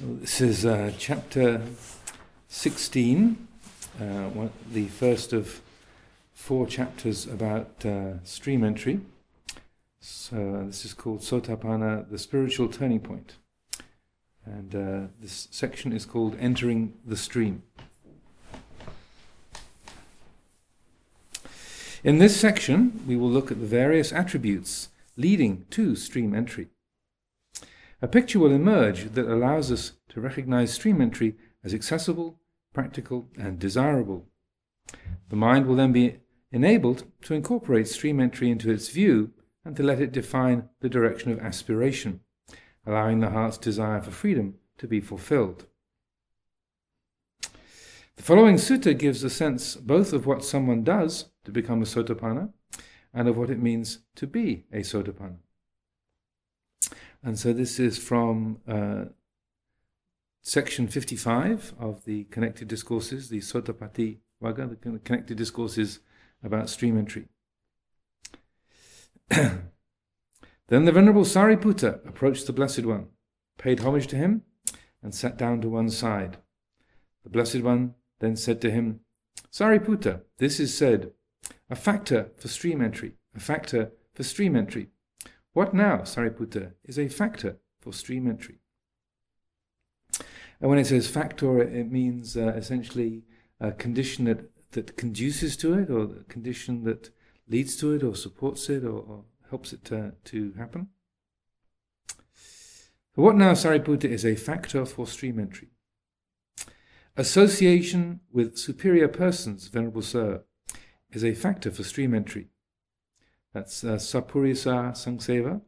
[0.00, 1.60] This is uh, chapter
[2.46, 3.48] 16,
[4.00, 5.60] uh, one, the first of
[6.32, 9.00] four chapters about uh, stream entry.
[9.98, 13.38] So this is called Sotapanna, the spiritual turning point.
[14.44, 17.64] And uh, this section is called Entering the Stream.
[22.04, 26.68] In this section, we will look at the various attributes leading to stream entry.
[28.00, 32.40] A picture will emerge that allows us to recognize stream entry as accessible,
[32.72, 34.28] practical, and desirable.
[35.30, 36.18] The mind will then be
[36.52, 39.32] enabled to incorporate stream entry into its view
[39.64, 42.20] and to let it define the direction of aspiration,
[42.86, 45.66] allowing the heart's desire for freedom to be fulfilled.
[48.16, 52.52] The following sutta gives a sense both of what someone does to become a sotapanna
[53.12, 55.38] and of what it means to be a sotapanna.
[57.28, 59.04] And so this is from uh,
[60.40, 66.00] section 55 of the Connected Discourses, the Sotapatti Vagga, the Connected Discourses
[66.42, 67.26] about stream entry.
[69.28, 69.60] then
[70.68, 73.08] the Venerable Sariputta approached the Blessed One,
[73.58, 74.40] paid homage to him,
[75.02, 76.38] and sat down to one side.
[77.24, 79.00] The Blessed One then said to him,
[79.52, 81.12] Sariputta, this is said,
[81.68, 84.88] a factor for stream entry, a factor for stream entry.
[85.52, 88.58] What now, Sariputta, is a factor for stream entry?
[90.60, 93.22] And when it says factor, it means uh, essentially
[93.60, 97.10] a condition that, that conduces to it, or a condition that
[97.48, 100.88] leads to it, or supports it, or, or helps it to, to happen.
[103.14, 105.68] So what now, Sariputta, is a factor for stream entry?
[107.16, 110.44] Association with superior persons, Venerable Sir,
[111.10, 112.48] is a factor for stream entry.
[113.52, 115.60] That's uh, Sapurisa Sangseva.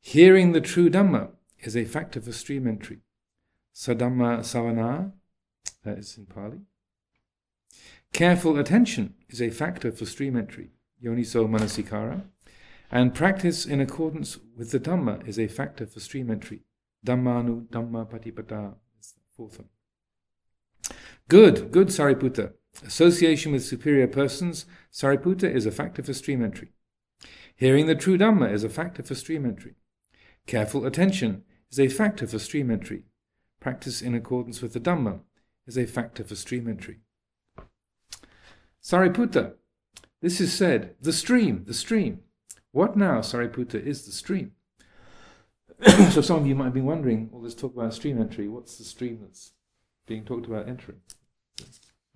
[0.00, 3.00] Hearing the true Dhamma is a factor for stream entry.
[3.74, 5.12] Sadhamma Savana,
[5.84, 6.60] that is in Pali.
[8.12, 10.70] Careful attention is a factor for stream entry.
[11.04, 12.22] Yoniso Manasikara.
[12.90, 16.62] And practice in accordance with the Dhamma is a factor for stream entry.
[17.06, 19.68] Dhammanu Dhamma Patipada is the fourth one.
[21.28, 22.54] Good, good Sariputta.
[22.84, 26.68] Association with superior persons, Sariputta, is a factor for stream entry.
[27.56, 29.74] Hearing the true Dhamma is a factor for stream entry.
[30.46, 33.02] Careful attention is a factor for stream entry.
[33.60, 35.20] Practice in accordance with the Dhamma
[35.66, 36.98] is a factor for stream entry.
[38.82, 39.54] Sariputta,
[40.22, 42.20] this is said, the stream, the stream.
[42.70, 44.52] What now, Sariputta, is the stream?
[46.10, 48.84] so some of you might been wondering, all this talk about stream entry, what's the
[48.84, 49.52] stream that's
[50.06, 51.00] being talked about entering?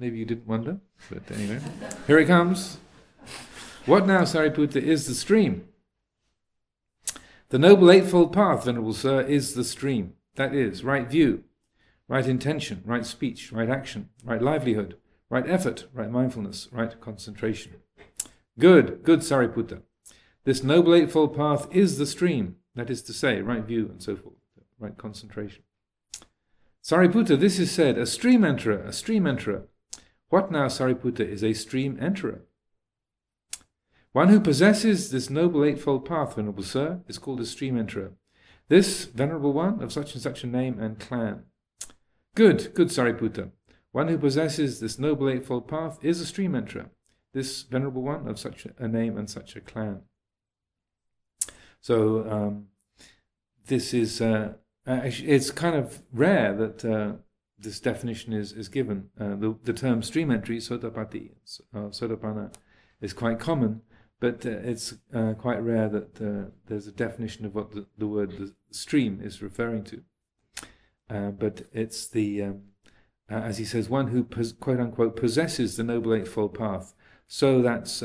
[0.03, 1.61] Maybe you didn't wonder, but anyway.
[2.09, 2.79] Here it comes.
[3.87, 5.69] What now, Sariputta, is the stream?
[7.51, 10.15] The Noble Eightfold Path, Venerable Sir, is the stream.
[10.35, 11.45] That is, right view,
[12.09, 14.97] right intention, right speech, right action, right livelihood,
[15.31, 17.75] right effort, right mindfulness, right concentration.
[18.59, 19.83] Good, good Sariputta.
[20.43, 24.17] This Noble Eightfold Path is the stream, that is to say, right view and so
[24.17, 24.35] forth,
[24.81, 25.63] right concentration.
[26.83, 29.69] Sariputta, this is said, a stream enterer, a stream enterer,
[30.33, 32.41] what now, Sariputta, is a stream enterer?
[34.13, 38.13] One who possesses this noble eightfold path, Venerable Sir, is called a stream enterer.
[38.69, 41.43] This venerable one of such and such a name and clan.
[42.35, 43.51] Good, good Sariputta.
[43.91, 46.89] One who possesses this noble eightfold path is a stream enterer.
[47.35, 50.01] This venerable one of such a name and such a clan.
[51.83, 52.69] So um,
[53.67, 54.55] this is uh,
[54.87, 57.17] it's kind of rare that uh,
[57.63, 59.09] this definition is, is given.
[59.19, 61.31] Uh, the, the term stream entry, sotapatti,
[61.75, 62.53] uh, sotapanna,
[63.01, 63.83] is quite common,
[64.21, 68.07] but uh, it's uh, quite rare that uh, there's a definition of what the, the
[68.07, 70.03] word the stream is referring to.
[71.11, 72.63] Uh, but it's the, um,
[73.29, 76.95] as he says, one who pos- quote unquote possesses the Noble Eightfold Path.
[77.27, 78.03] So that's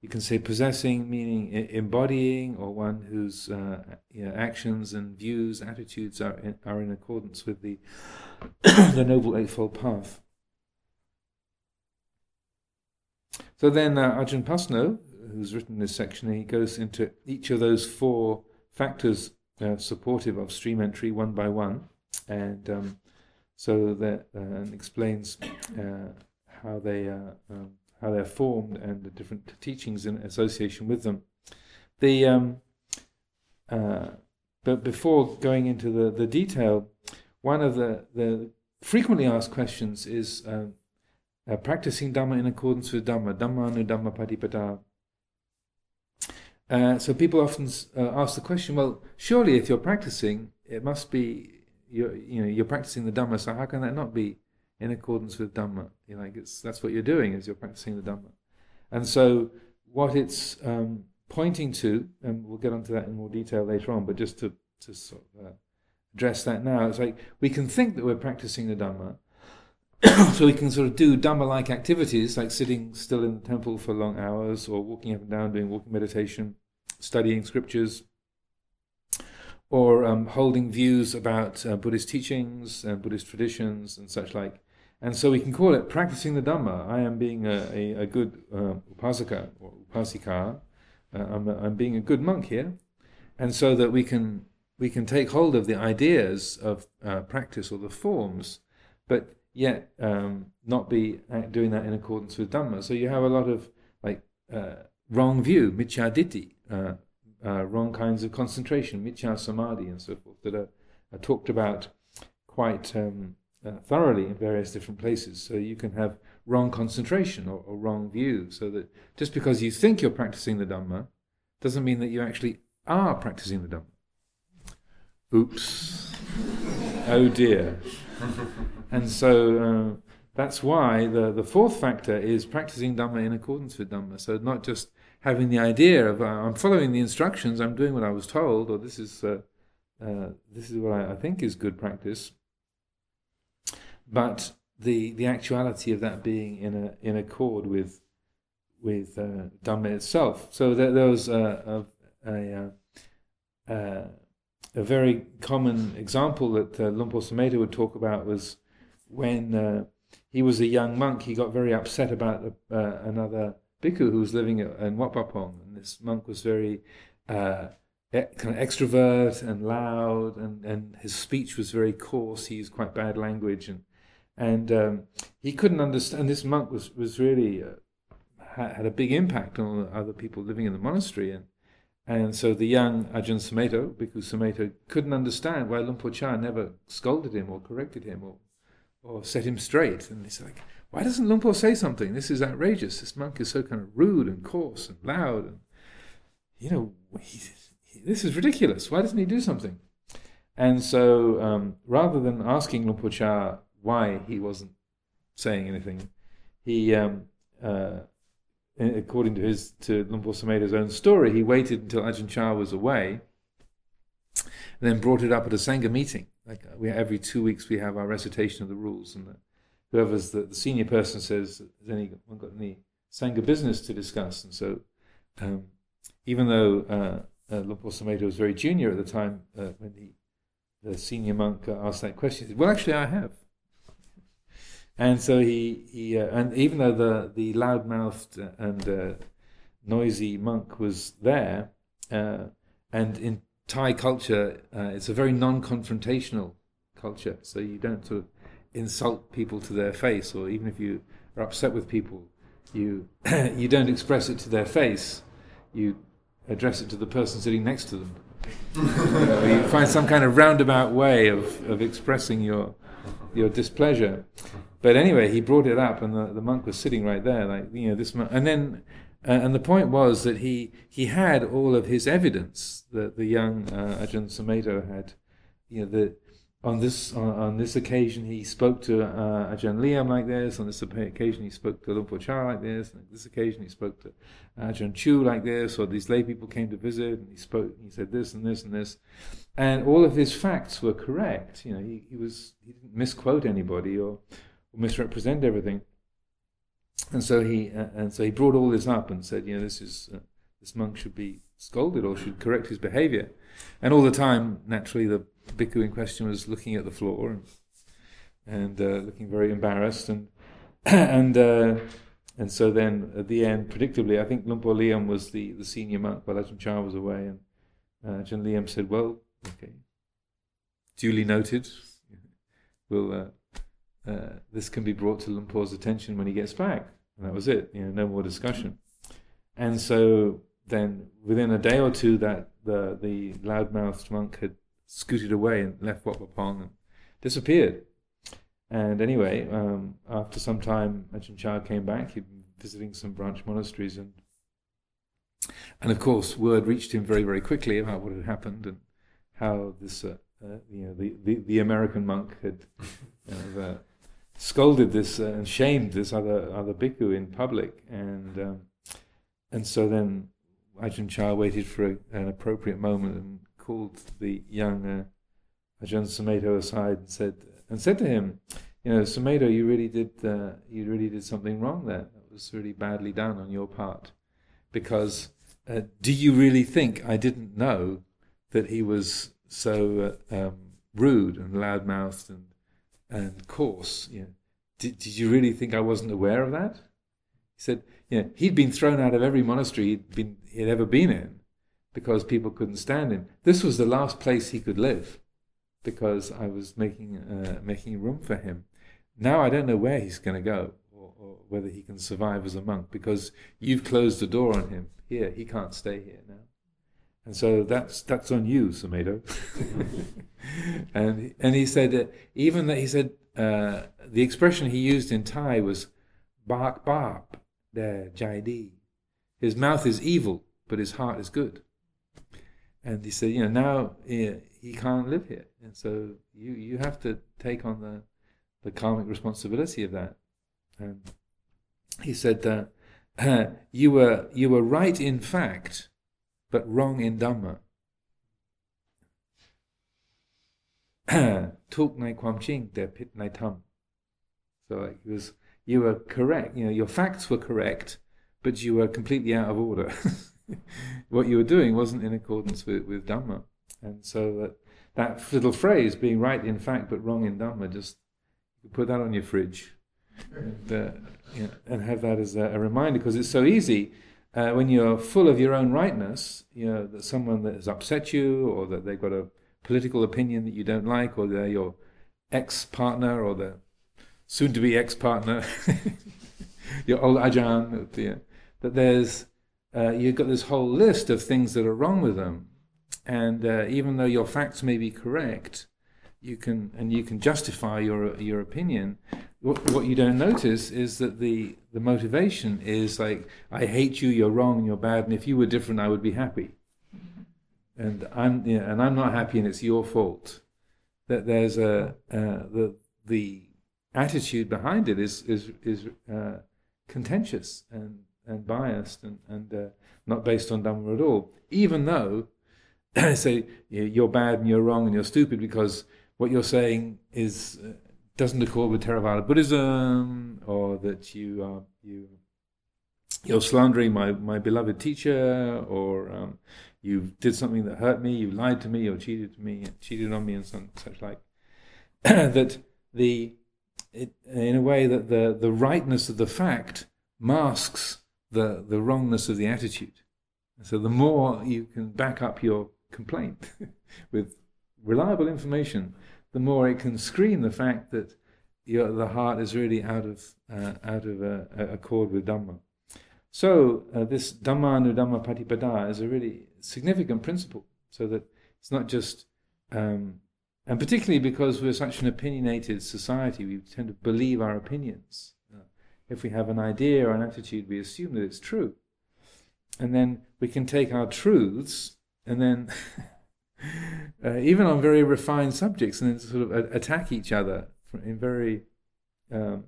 [0.00, 5.60] you can say possessing meaning embodying or one whose uh, you know, actions and views
[5.60, 7.78] attitudes are in, are in accordance with the
[8.62, 10.20] the noble eightfold path.
[13.56, 14.98] So then uh, Ajahn Pasanno
[15.32, 18.42] who's written this section he goes into each of those four
[18.72, 21.84] factors uh, supportive of stream entry one by one
[22.28, 22.98] and um,
[23.56, 25.38] so that uh, explains
[25.78, 26.12] uh,
[26.62, 31.22] how they uh, um, how they're formed and the different teachings in association with them.
[32.00, 32.56] The um,
[33.68, 34.08] uh,
[34.64, 36.88] but before going into the, the detail,
[37.40, 38.50] one of the, the
[38.82, 40.66] frequently asked questions is uh,
[41.50, 44.78] uh, practicing Dhamma in accordance with Dhamma, Dhamma anu Dhamma Patipada.
[46.68, 51.10] Uh, so people often uh, ask the question, well, surely if you're practicing it must
[51.10, 51.50] be
[51.90, 53.40] you're you know you're practicing the Dhamma.
[53.40, 54.36] So how can that not be
[54.80, 55.90] in accordance with Dhamma?
[56.06, 58.30] You know, like it's that's what you're doing is you're practicing the Dhamma,
[58.90, 59.50] and so
[59.90, 64.04] what it's um, pointing to, and we'll get onto that in more detail later on,
[64.04, 65.50] but just to to sort of uh,
[66.14, 69.16] address that now, it's like we can think that we're practicing the Dhamma.
[70.34, 73.92] so we can sort of do Dhamma-like activities like sitting still in the temple for
[73.92, 76.54] long hours or walking up and down doing walking meditation,
[77.00, 78.04] studying scriptures,
[79.70, 84.60] or um, holding views about uh, Buddhist teachings and Buddhist traditions and such like.
[85.00, 86.88] And so we can call it practicing the Dhamma.
[86.88, 90.60] I am being a, a, a good uh, upasaka or upasika.
[91.14, 92.74] Uh, I'm, I'm being a good monk here.
[93.38, 94.46] And so that we can,
[94.78, 98.60] we can take hold of the ideas of uh, practice or the forms,
[99.06, 102.82] but yet um, not be doing that in accordance with Dhamma.
[102.82, 103.70] So you have a lot of
[104.02, 104.22] like
[104.52, 104.74] uh,
[105.08, 106.94] wrong view, miccaditthi, uh,
[107.44, 110.68] uh, wrong kinds of concentration, miccā samadhi, and so forth, that are,
[111.12, 111.88] are talked about
[112.48, 115.42] quite um, uh, thoroughly in various different places.
[115.42, 118.50] So you can have wrong concentration or, or, wrong view.
[118.50, 121.06] So that just because you think you're practicing the Dhamma
[121.60, 124.76] doesn't mean that you actually are practicing the Dhamma.
[125.34, 126.12] Oops.
[127.08, 127.80] oh dear.
[128.90, 133.90] and so uh, that's why the, the fourth factor is practicing Dhamma in accordance with
[133.90, 134.20] Dhamma.
[134.20, 134.90] So not just
[135.20, 138.70] having the idea of uh, I'm following the instructions, I'm doing what I was told,
[138.70, 139.38] or this is uh,
[140.00, 142.30] uh, this is what I, I, think is good practice.
[144.10, 148.00] But the the actuality of that being in a in accord with
[148.82, 150.48] with uh, Dhamma itself.
[150.50, 151.84] So there, there was a
[152.24, 152.70] a, a,
[153.68, 154.04] uh,
[154.74, 158.56] a, very common example that uh, Luang Por Sumedho would talk about was
[159.08, 159.84] when uh,
[160.30, 161.22] he was a young monk.
[161.22, 165.98] He got very upset about uh, another bhikkhu who was living in Pah and this
[166.02, 166.82] monk was very
[167.28, 167.68] uh,
[168.12, 172.46] kind of extrovert and loud, and, and his speech was very coarse.
[172.46, 173.82] He used quite bad language, and
[174.38, 175.02] and um,
[175.40, 176.28] he couldn't understand.
[176.28, 177.74] This monk was was really uh,
[178.54, 181.44] had a big impact on other people living in the monastery, and
[182.06, 186.72] and so the young Ajahn Sumedho, Bhikkhu Sumedho, couldn't understand why Luang Por Chah never
[186.86, 188.36] scolded him or corrected him or
[189.02, 192.14] or set him straight, and he's like why doesn't Luang Por say something?
[192.14, 193.00] This is outrageous.
[193.00, 195.58] This monk is so kind of rude and coarse and loud, and
[196.58, 197.42] you know, he,
[198.04, 198.90] this is ridiculous.
[198.90, 199.78] Why doesn't he do something?
[200.56, 204.72] And so, um, rather than asking Luang Por Chah why he wasn't
[205.34, 206.08] saying anything,
[206.64, 207.22] he, um,
[207.62, 208.00] uh,
[208.78, 210.34] according to his to Luang Por
[210.78, 213.20] own story, he waited until Ajahn Chah was away,
[214.36, 216.26] and then brought it up at a sangha meeting.
[216.46, 219.36] Like we, every two weeks, we have our recitation of the rules, and the
[219.92, 222.78] whoever's the, the senior person says, has anyone got any
[223.12, 224.44] Sangha business to discuss?
[224.44, 224.80] And so,
[225.40, 225.64] um,
[226.26, 229.94] even though uh, uh, Luang Por Sumedho was very junior at the time, uh, when
[229.94, 230.14] he,
[230.82, 233.32] the senior monk uh, asked that question, he said, well, actually, I have.
[234.98, 239.12] And so he, he uh, and even though the, the loud-mouthed and uh,
[239.86, 241.70] noisy monk was there,
[242.10, 242.46] uh,
[242.92, 246.54] and in Thai culture, it's a very non-confrontational
[247.00, 248.26] culture, so you don't sort of
[248.74, 251.00] insult people to their face, or even if you
[251.36, 252.24] are upset with people,
[252.72, 253.08] you
[253.56, 255.22] you don't express it to their face.
[255.72, 255.96] You
[256.48, 258.14] address it to the person sitting next to them.
[258.74, 262.74] you find some kind of roundabout way of, of expressing your
[263.34, 264.24] your displeasure.
[264.80, 267.68] But anyway, he brought it up, and the, the monk was sitting right there, like
[267.72, 268.14] you know this.
[268.14, 268.82] Monk, and then,
[269.26, 273.26] uh, and the point was that he he had all of his evidence that the
[273.26, 275.14] young uh, Ajahn Sumedho had,
[275.68, 276.16] you know, the
[276.62, 280.58] on this on, on, this occasion he spoke to uh, Ajahn Liam like this.
[280.58, 282.92] On this occasion he spoke to Luang Por Chah like this.
[282.94, 284.12] On this occasion he spoke to
[284.60, 285.78] Ajahn Chu like this.
[285.78, 287.72] Or these lay people came to visit and he spoke.
[287.82, 288.98] He said this and this and this,
[289.56, 291.64] and all of his facts were correct.
[291.64, 294.18] You know, he, he was he didn't misquote anybody or
[294.78, 295.82] misrepresent everything.
[297.12, 299.62] And so he uh, and so he brought all this up and said, you know,
[299.62, 300.18] this is uh,
[300.60, 303.30] this monk should be scolded or should correct his behavior.
[303.82, 305.24] And all the time, naturally, the
[305.56, 307.42] bhikkhu in question was looking at the floor and,
[308.46, 310.08] and uh, looking very embarrassed.
[310.08, 310.28] And
[310.84, 311.76] and uh,
[312.36, 315.64] and so then at the end, predictably, I think Luang Por Liam was the, the
[315.64, 317.26] senior monk while Ajahn Chah was away.
[317.26, 317.40] And
[318.06, 319.72] uh, Ajahn Liam said, Well, okay,
[320.96, 321.68] duly noted.
[322.88, 323.32] Will
[324.08, 326.86] uh, this can be brought to Luang Por's attention when he gets back?
[327.16, 327.70] And that was it.
[327.74, 328.78] You know, no more discussion.
[329.56, 334.54] And so then, within a day or two, that the the loudmouthed monk had
[334.86, 336.70] scooted away and left Wat Pah Pong and
[337.20, 337.84] disappeared.
[338.70, 342.12] And anyway, um, after some time, Ajahn Chah came back.
[342.12, 344.12] He'd been visiting some branch monasteries, and
[345.80, 348.78] and of course, word reached him very, very quickly about what had happened and
[349.34, 352.66] how this uh, uh, you know, the, the, the American monk had
[353.58, 353.74] uh,
[354.38, 358.60] scolded this uh, and shamed this other other bhikkhu in public, and um,
[359.52, 360.28] and so then
[360.80, 366.56] Ajahn Chah waited for a, an appropriate moment and called the young uh, Ajahn Sumedho
[366.56, 367.34] aside and said
[367.68, 368.40] and said to him,
[368.84, 372.06] you know, Sumedho, you really did uh, you really did something wrong there.
[372.14, 374.12] That was really badly done on your part,
[374.72, 375.30] because
[375.68, 378.04] uh, do you really think I didn't know
[378.52, 380.56] that he was so uh, um,
[380.94, 382.44] rude and loudmouthed and
[383.10, 384.08] and coarse?
[384.10, 384.28] You know,
[384.78, 386.76] did, did you really think I wasn't aware of that?
[387.56, 390.86] He said, you know, he'd been thrown out of every monastery he'd, been, he'd ever
[390.86, 391.40] been in
[391.92, 393.26] because people couldn't stand him.
[393.42, 395.18] This was the last place he could live
[395.82, 398.64] because I was making uh, making room for him.
[399.18, 402.44] Now I don't know where he's going to go or, or, whether he can survive
[402.46, 404.90] as a monk because you've closed the door on him.
[405.08, 406.47] Here, he can't stay here now.
[407.28, 409.20] And so that's that's on you, Sumedho.
[410.94, 412.04] and and he said uh,
[412.34, 415.88] even that he said uh, the expression he used in Thai was
[416.46, 417.36] "bak bap
[417.74, 418.42] der jai
[419.42, 421.60] His mouth is evil, but his heart is good.
[422.82, 424.32] And he said, you know, now he,
[424.62, 428.04] he can't live here, and so you you have to take on the
[428.62, 430.16] the karmic responsibility of that.
[430.78, 431.02] And
[432.02, 432.70] he said that
[433.18, 435.90] uh, you were you were right in fact
[436.51, 437.59] but wrong in Dhamma.
[441.75, 443.53] ทุกในความจริงแต่ผิดในธรรม
[444.67, 445.25] so like it was
[445.71, 447.89] you were correct you know your facts were correct
[448.45, 449.89] but you were completely out of order
[451.15, 453.37] what you were doing wasn't in accordance with, with Dhamma
[453.85, 454.53] and so that
[454.99, 457.97] that little phrase being right in fact but wrong in Dhamma just
[458.77, 459.59] put that on your fridge
[460.35, 460.91] and, uh,
[461.35, 463.91] you know, and have that as a, a reminder because it's so easy
[464.38, 468.12] uh, when you're full of your own rightness, you know, that someone that has upset
[468.12, 469.26] you or that they've got a
[469.64, 471.74] political opinion that you don't like or they're your
[472.30, 473.54] ex partner or the
[474.28, 475.42] soon to be ex partner,
[476.86, 477.90] your old Ajahn,
[478.60, 479.26] that there's,
[479.74, 482.46] uh, you've got this whole list of things that are wrong with them.
[483.04, 485.66] And uh, even though your facts may be correct,
[486.20, 488.98] you can and you can justify your your opinion.
[489.40, 494.08] What, what you don't notice is that the the motivation is like I hate you,
[494.08, 496.50] you're wrong, you're bad, and if you were different, I would be happy.
[497.76, 500.40] And I'm you know, and I'm not happy, and it's your fault.
[501.06, 502.74] That there's a uh, the
[503.06, 503.42] the
[503.94, 506.38] attitude behind it is is is uh,
[506.88, 509.68] contentious and and biased and and uh,
[510.04, 511.32] not based on Dhamma at all.
[511.50, 512.26] Even though
[512.96, 515.84] I say you're bad and you're wrong and you're stupid because
[516.16, 517.72] what you're saying is uh,
[518.18, 522.08] doesn't accord with Theravada Buddhism, or that you are you
[523.24, 526.38] you're slandering my, my beloved teacher, or um,
[526.82, 530.26] you did something that hurt me, you lied to me, or cheated me, cheated on
[530.26, 531.20] me, and some, such like.
[532.02, 532.58] that
[532.92, 533.34] the
[533.92, 536.86] it, in a way that the the rightness of the fact
[537.18, 537.98] masks
[538.30, 540.00] the the wrongness of the attitude.
[540.62, 543.50] So the more you can back up your complaint
[544.12, 544.34] with
[544.84, 545.94] reliable information,
[546.32, 548.14] the more it can screen the fact that
[548.64, 551.22] your, the heart is really out of uh, out of
[551.56, 552.58] accord with Dhamma.
[553.30, 557.66] So uh, this Dhamma nu Dhamma Patipada is a really significant principle.
[557.90, 558.26] So that
[558.60, 559.26] it's not just,
[559.72, 560.20] um,
[560.66, 565.34] and particularly because we're such an opinionated society, we tend to believe our opinions.
[565.54, 565.62] Uh,
[566.08, 568.74] if we have an idea or an attitude, we assume that it's true,
[569.80, 572.68] and then we can take our truths and then
[574.24, 577.68] uh, even on very refined subjects, and sort of attack each other
[578.04, 578.62] in very
[579.32, 579.64] um,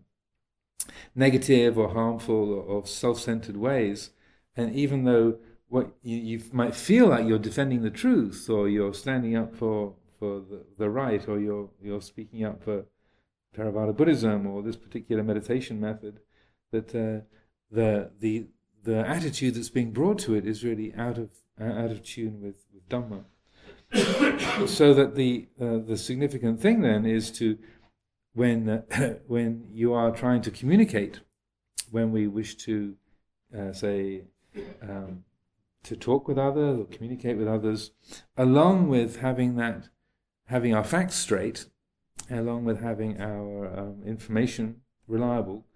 [1.14, 4.11] negative or harmful or, or self-centered ways.
[4.56, 8.94] And even though what you, you, might feel like you're defending the truth, or you're
[8.94, 12.87] standing up for for the, the right, or you're you're speaking up for
[13.56, 16.20] Theravada Buddhism or this particular meditation method,
[16.73, 17.25] that uh,
[17.70, 18.49] the the
[18.82, 21.30] the attitude that's being brought to it is really out of
[21.61, 23.25] uh, out of tune with, with Dhamma.
[24.66, 27.59] so that the uh, the significant thing then is to
[28.35, 31.20] when uh, when you are trying to communicate,
[31.90, 32.94] when we wish to
[33.56, 34.23] uh, say
[34.82, 35.25] um,
[35.82, 37.90] to talk with others or communicate with others,
[38.37, 39.88] along with having that
[40.47, 41.66] having our facts straight,
[42.30, 44.76] along with having our um, information
[45.09, 45.66] reliable,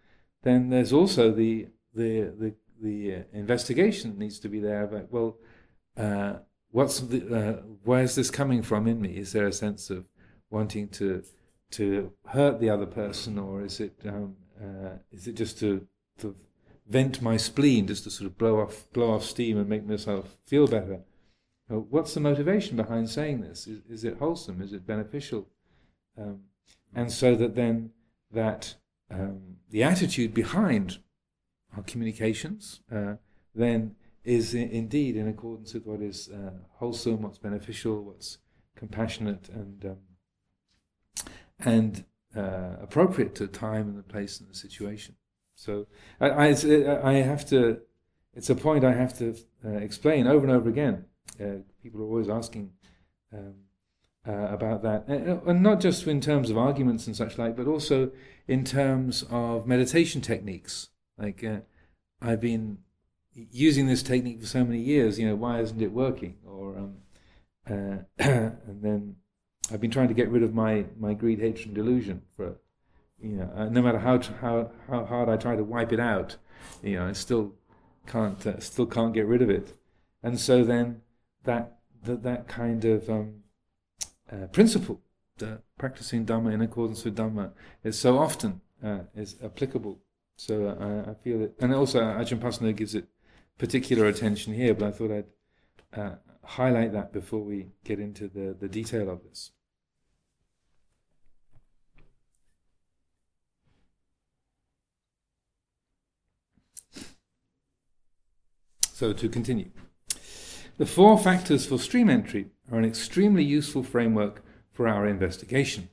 [0.43, 5.37] then there's also the the the the uh, investigation needs to be there about well.
[6.75, 9.11] What's the, uh, where's this coming from in me?
[9.17, 10.09] Is there a sense of
[10.51, 11.23] wanting to
[11.71, 15.87] to hurt the other person, or is it um, uh, is it just to,
[16.19, 16.35] to
[16.89, 20.37] vent my spleen, just to sort of blow off blow off steam and make myself
[20.45, 21.01] feel better?
[21.71, 23.67] uh, what's the motivation behind saying this?
[23.67, 24.61] Is, is it wholesome?
[24.61, 25.49] Is it beneficial?
[26.19, 26.41] Um,
[26.95, 27.91] and so that then
[28.33, 28.75] that
[29.11, 30.99] um, the attitude behind
[31.77, 33.15] our communications uh,
[33.55, 38.39] then is in, indeed in accordance with what is uh, wholesome, what's beneficial, what's
[38.77, 39.97] compassionate, and um,
[41.61, 42.05] and
[42.37, 45.15] uh, appropriate to the time and the place and the situation.
[45.55, 45.87] So
[46.21, 47.81] I, I, I have to.
[48.35, 51.05] It's a point I have to uh, explain over and over again.
[51.41, 52.73] Uh, people are always asking
[53.33, 53.55] um,
[54.27, 57.67] uh, about that, and, and not just in terms of arguments and such like, but
[57.67, 58.11] also
[58.49, 60.89] in terms of meditation techniques.
[61.17, 61.45] Like
[62.21, 62.79] I've been
[63.35, 66.37] using this technique for so many years, you know, why isn't it working?
[66.47, 66.97] Or um,
[67.69, 69.17] uh, and then
[69.73, 72.57] I've been trying to get rid of my, my greed, hatred, and delusion for,
[73.21, 76.37] you know, uh, no matter how how how hard I try to wipe it out,
[76.83, 77.55] you know, I still
[78.07, 79.73] can't uh, still can't get rid of it,
[80.23, 81.01] and so then
[81.45, 83.37] that that that kind of um,
[84.31, 85.01] uh, principle,
[85.79, 90.01] practicing Dhamma in accordance with Dhamma, is so often uh, is applicable.
[90.37, 93.07] So uh, I, I feel it, and also Ajahn Pasanno gives it
[93.59, 98.57] particular attention here, but I thought I'd uh, highlight that before we get into the,
[98.59, 99.53] the detail of this.
[108.93, 109.71] So, to continue.
[110.77, 115.89] The four factors for stream entry are an extremely useful framework for our investigation.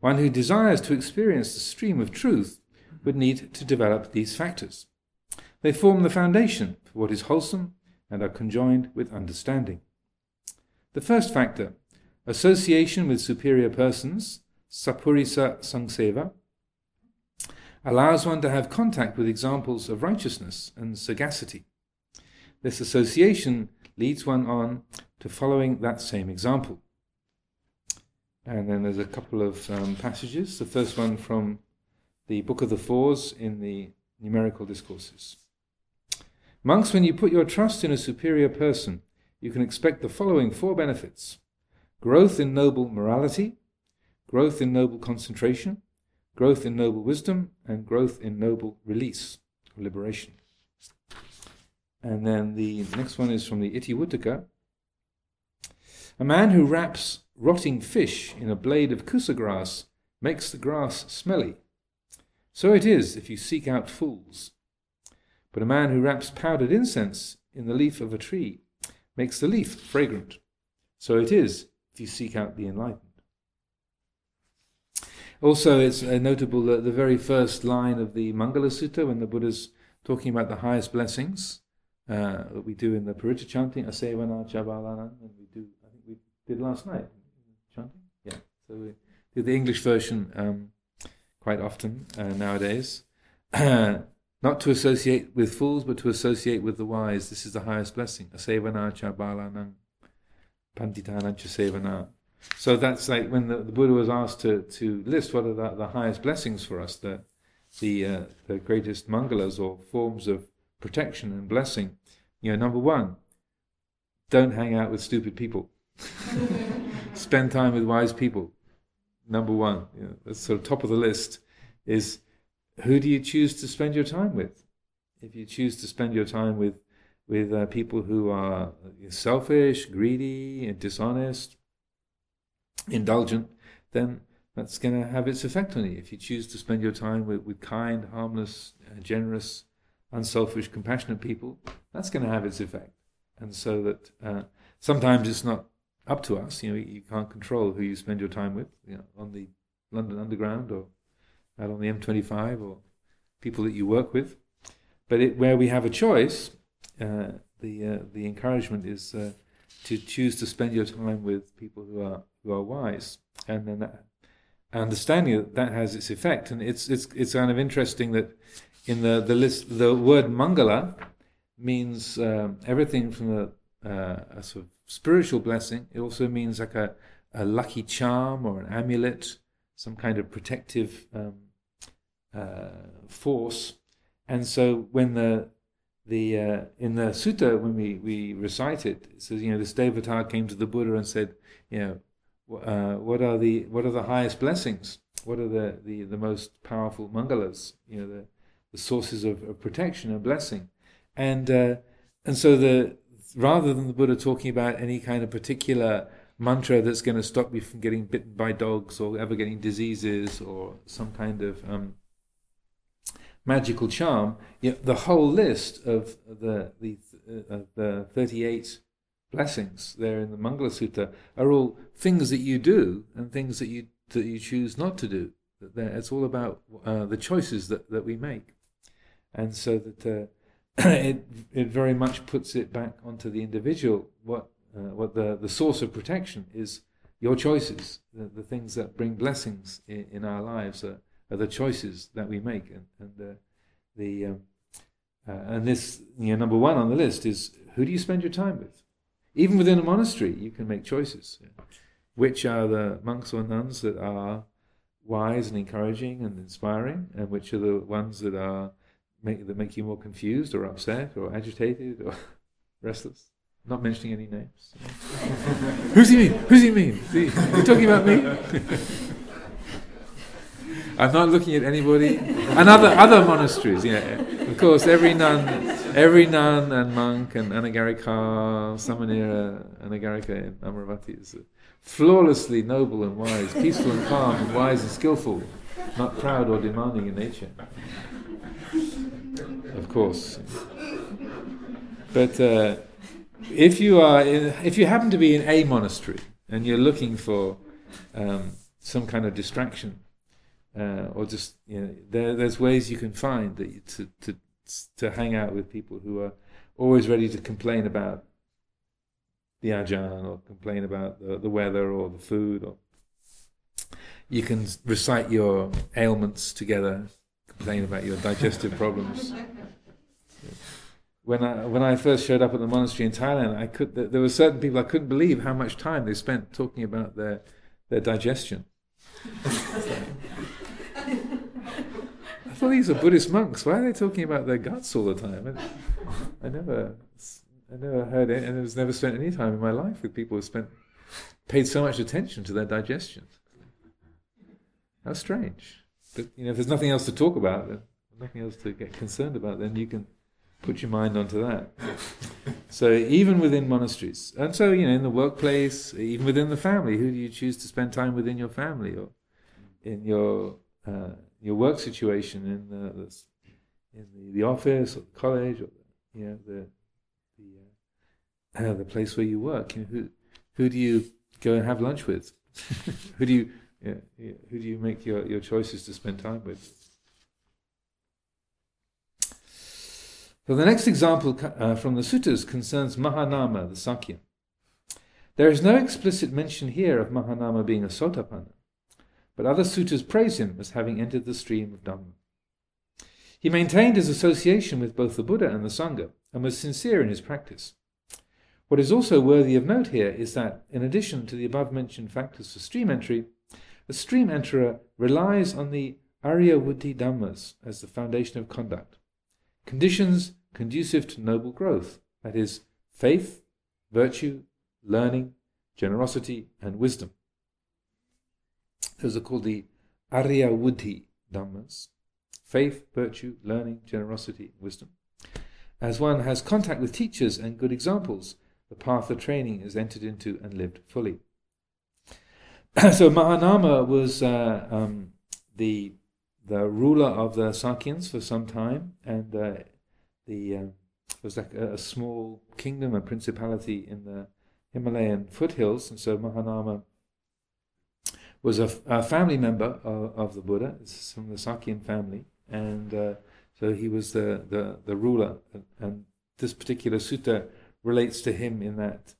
[0.00, 2.60] One who desires to experience the stream of truth
[3.04, 4.86] would need to develop these factors.
[5.66, 7.74] They form the foundation for what is wholesome
[8.08, 9.80] and are conjoined with understanding.
[10.92, 11.72] The first factor,
[12.24, 16.30] association with superior persons, sapurisa sangseva,
[17.84, 21.64] allows one to have contact with examples of righteousness and sagacity.
[22.62, 24.84] This association leads one on
[25.18, 26.78] to following that same example.
[28.44, 30.60] And then there's a couple of um, passages.
[30.60, 31.58] The first one from
[32.28, 35.38] the Book of the Fours in the Numerical Discourses.
[36.66, 39.00] Monks, when you put your trust in a superior person,
[39.40, 41.38] you can expect the following four benefits
[42.00, 43.54] growth in noble morality,
[44.26, 45.80] growth in noble concentration,
[46.34, 49.38] growth in noble wisdom, and growth in noble release
[49.78, 50.32] or liberation.
[52.02, 54.46] And then the next one is from the Itivuttaka.
[56.18, 59.84] A man who wraps rotting fish in a blade of kusa grass
[60.20, 61.54] makes the grass smelly.
[62.52, 64.50] So it is if you seek out fools.
[65.56, 68.60] But a man who wraps powdered incense in the leaf of a tree
[69.16, 70.36] makes the leaf fragrant.
[70.98, 73.00] So it is if you seek out the enlightened.
[75.40, 79.26] Also, it's uh, notable that the very first line of the Mangala Sutta, when the
[79.26, 79.70] Buddha's
[80.04, 81.62] talking about the highest blessings
[82.06, 86.02] uh, that we do in the Paritta chanting, Asevana Chabalana, and we do, I think
[86.06, 86.16] we
[86.46, 87.06] did last night,
[87.74, 88.02] chanting?
[88.26, 88.36] Yeah.
[88.68, 88.92] So we
[89.34, 90.72] do the English version um,
[91.40, 93.04] quite often uh, nowadays.
[94.42, 97.30] Not to associate with fools, but to associate with the wise.
[97.30, 98.28] This is the highest blessing.
[102.56, 105.70] So that's like when the, the, Buddha was asked to, to list what are the,
[105.70, 107.22] the highest blessings for us, the,
[107.80, 110.46] the, uh, the greatest mangalas or forms of
[110.80, 111.96] protection and blessing.
[112.40, 113.16] You know, number one,
[114.30, 115.70] don't hang out with stupid people.
[117.14, 118.52] Spend time with wise people.
[119.28, 121.40] Number one, you know, that's sort of top of the list
[121.86, 122.18] is
[122.82, 124.64] who do you choose to spend your time with?
[125.20, 126.82] If you choose to spend your time with
[127.28, 128.72] with uh, people who are
[129.08, 131.56] selfish, greedy, dishonest,
[132.88, 133.48] indulgent,
[133.92, 134.20] then
[134.54, 135.98] that's going to have its effect on you.
[135.98, 139.64] If you choose to spend your time with, with kind, harmless, uh, generous,
[140.12, 141.58] unselfish, compassionate people,
[141.92, 142.92] that's going to have its effect.
[143.38, 144.42] And so that uh,
[144.78, 145.66] sometimes it's not
[146.06, 146.62] up to us.
[146.62, 148.68] You know, you can't control who you spend your time with.
[148.86, 149.48] You know, on the
[149.90, 150.86] London Underground or
[151.60, 152.78] out on the M25 or
[153.40, 154.36] people that you work with.
[155.08, 156.50] But it, where we have a choice,
[157.00, 159.32] uh, the uh, the encouragement is uh,
[159.84, 163.78] to choose to spend your time with people who are who are wise, and then
[163.78, 164.04] that,
[164.72, 166.50] understanding that that has its effect.
[166.50, 168.36] And it's it's it's kind of interesting that
[168.86, 170.96] in the the list the word mangala
[171.58, 175.86] means um, everything from a, uh, a sort of spiritual blessing.
[175.92, 176.94] It also means like a,
[177.32, 179.38] a lucky charm or an amulet,
[179.74, 181.34] some kind of protective um,
[183.08, 183.74] force.
[184.28, 185.48] And so when the
[186.06, 189.74] the uh, in the sutta when we, we recite it, it says you know this
[189.74, 191.34] devata came to the Buddha and said
[191.70, 194.98] you know uh, what are the what are the highest blessings?
[195.24, 197.72] What are the, the, the most powerful mangalas?
[197.88, 198.24] You know the,
[198.72, 200.68] the sources of, of protection and blessing,
[201.16, 201.76] and uh,
[202.24, 202.96] and so the
[203.34, 207.54] rather than the Buddha talking about any kind of particular mantra that's going to stop
[207.54, 211.94] you from getting bitten by dogs or ever getting diseases or some kind of um,
[213.46, 216.98] magical charm, you know, the whole list of the the,
[217.50, 218.80] uh, the 38
[219.32, 223.68] blessings there in the Mangala Sutta are all things that you do and things that
[223.68, 225.32] you that you choose not to do.
[225.76, 228.54] It's all about uh, the choices that, that we make,
[229.34, 230.26] and so that uh,
[230.88, 234.10] it it very much puts it back onto the individual.
[234.22, 236.82] What uh, what the the source of protection is
[237.20, 241.46] your choices, the, the things that bring blessings in, in our lives are, are, the
[241.46, 243.34] choices that we make, and, and uh,
[243.96, 244.40] the um,
[245.28, 248.22] uh, and this you know, number one on the list is who do you spend
[248.22, 248.82] your time with?
[249.34, 251.38] Even within a monastery, you can make choices.
[252.14, 254.44] Which are the monks or nuns that are
[255.04, 258.72] wise and encouraging and inspiring, and which are the ones that are
[259.22, 262.14] make, that make you more confused or upset or agitated or
[262.82, 263.26] restless?
[263.68, 264.72] Not mentioning any names.
[265.94, 266.32] Who's he mean?
[266.48, 267.00] Who's he mean?
[267.12, 269.02] Are you talking about me?
[270.98, 272.16] I'm not looking at anybody.
[272.18, 273.98] And other, other monasteries, yeah.
[274.50, 275.46] Of course, every nun,
[275.94, 281.36] every nun and monk and anagarika, samanera, anagarika in Amaravati is
[281.82, 285.42] flawlessly noble and wise, peaceful and calm, and wise and skillful,
[285.98, 287.50] not proud or demanding in nature.
[289.76, 290.38] Of course.
[292.14, 292.76] But uh,
[293.52, 297.16] if you are, in, if you happen to be in a monastery and you're looking
[297.16, 297.58] for
[298.14, 300.00] um, some kind of distraction,
[300.78, 304.36] uh, or just you know, there, there's ways you can find that to to
[304.96, 306.32] to hang out with people who are
[306.76, 308.24] always ready to complain about
[309.62, 312.76] the ajahn or complain about the, the weather or the food or
[314.28, 317.06] you can recite your ailments together
[317.46, 319.32] complain about your digestive problems.
[321.22, 324.20] When I when I first showed up at the monastery in Thailand I could there
[324.20, 327.42] were certain people I couldn't believe how much time they spent talking about their
[327.88, 328.64] their digestion
[332.56, 333.66] thought these are Buddhist monks.
[333.66, 335.58] Why are they talking about their guts all the time?
[336.42, 336.96] I, I never,
[337.72, 340.36] I never heard it, and I've never spent any time in my life with people
[340.36, 340.68] who spent
[341.48, 343.26] paid so much attention to their digestion.
[345.04, 345.84] How strange.
[346.14, 347.70] But you know, if there's nothing else to talk about,
[348.18, 350.06] nothing else to get concerned about, then you can
[350.62, 351.70] put your mind onto that.
[352.70, 356.96] so even within monasteries, and so you know, in the workplace, even within the family,
[356.96, 359.10] who do you choose to spend time with in your family or
[359.84, 361.10] in your uh,
[361.40, 365.68] your work situation in the, the in the, the, office or the college or
[366.12, 366.66] you know the
[367.38, 369.76] the uh, the place where you work.
[369.76, 370.08] You know, who
[370.54, 371.04] who do you
[371.40, 372.32] go and have lunch with?
[373.18, 373.50] who do you
[373.82, 376.72] who do you make your, your choices to spend time with?
[380.46, 384.18] So the next example uh, from the suttas concerns Mahanama, the Sakya.
[385.36, 388.52] There is no explicit mention here of Mahanama being a Sotapanna
[389.36, 392.12] but other suttas praise him as having entered the stream of Dhamma.
[393.38, 397.08] He maintained his association with both the Buddha and the Sangha and was sincere in
[397.08, 397.74] his practice.
[398.68, 402.10] What is also worthy of note here is that, in addition to the above mentioned
[402.10, 403.26] factors for stream entry,
[403.88, 408.96] a stream enterer relies on the Aryavuddhi Dhammas as the foundation of conduct,
[409.64, 413.42] conditions conducive to noble growth, that is, faith,
[413.92, 414.42] virtue,
[414.82, 415.34] learning,
[415.76, 417.10] generosity, and wisdom.
[418.98, 419.66] Those are called the
[420.10, 421.88] Arya Vuddhi Dhammas
[422.46, 424.88] faith, virtue, learning, generosity, wisdom.
[425.80, 428.36] As one has contact with teachers and good examples,
[428.70, 431.18] the path of training is entered into and lived fully.
[432.92, 435.12] so Mahanama was uh, um,
[435.56, 435.94] the
[436.46, 439.54] the ruler of the Sakyans for some time, and uh,
[440.26, 440.62] the uh,
[441.22, 444.28] was like a, a, small kingdom, a principality in the
[444.72, 446.82] Himalayan foothills, and so Mahanama
[448.46, 452.94] was a, a family member of, of, the Buddha, it's from the Sakyan family, and
[452.94, 453.14] uh,
[453.58, 456.04] so he was the, the, the ruler, and, and,
[456.38, 457.46] this particular sutta
[457.82, 459.14] relates to him in that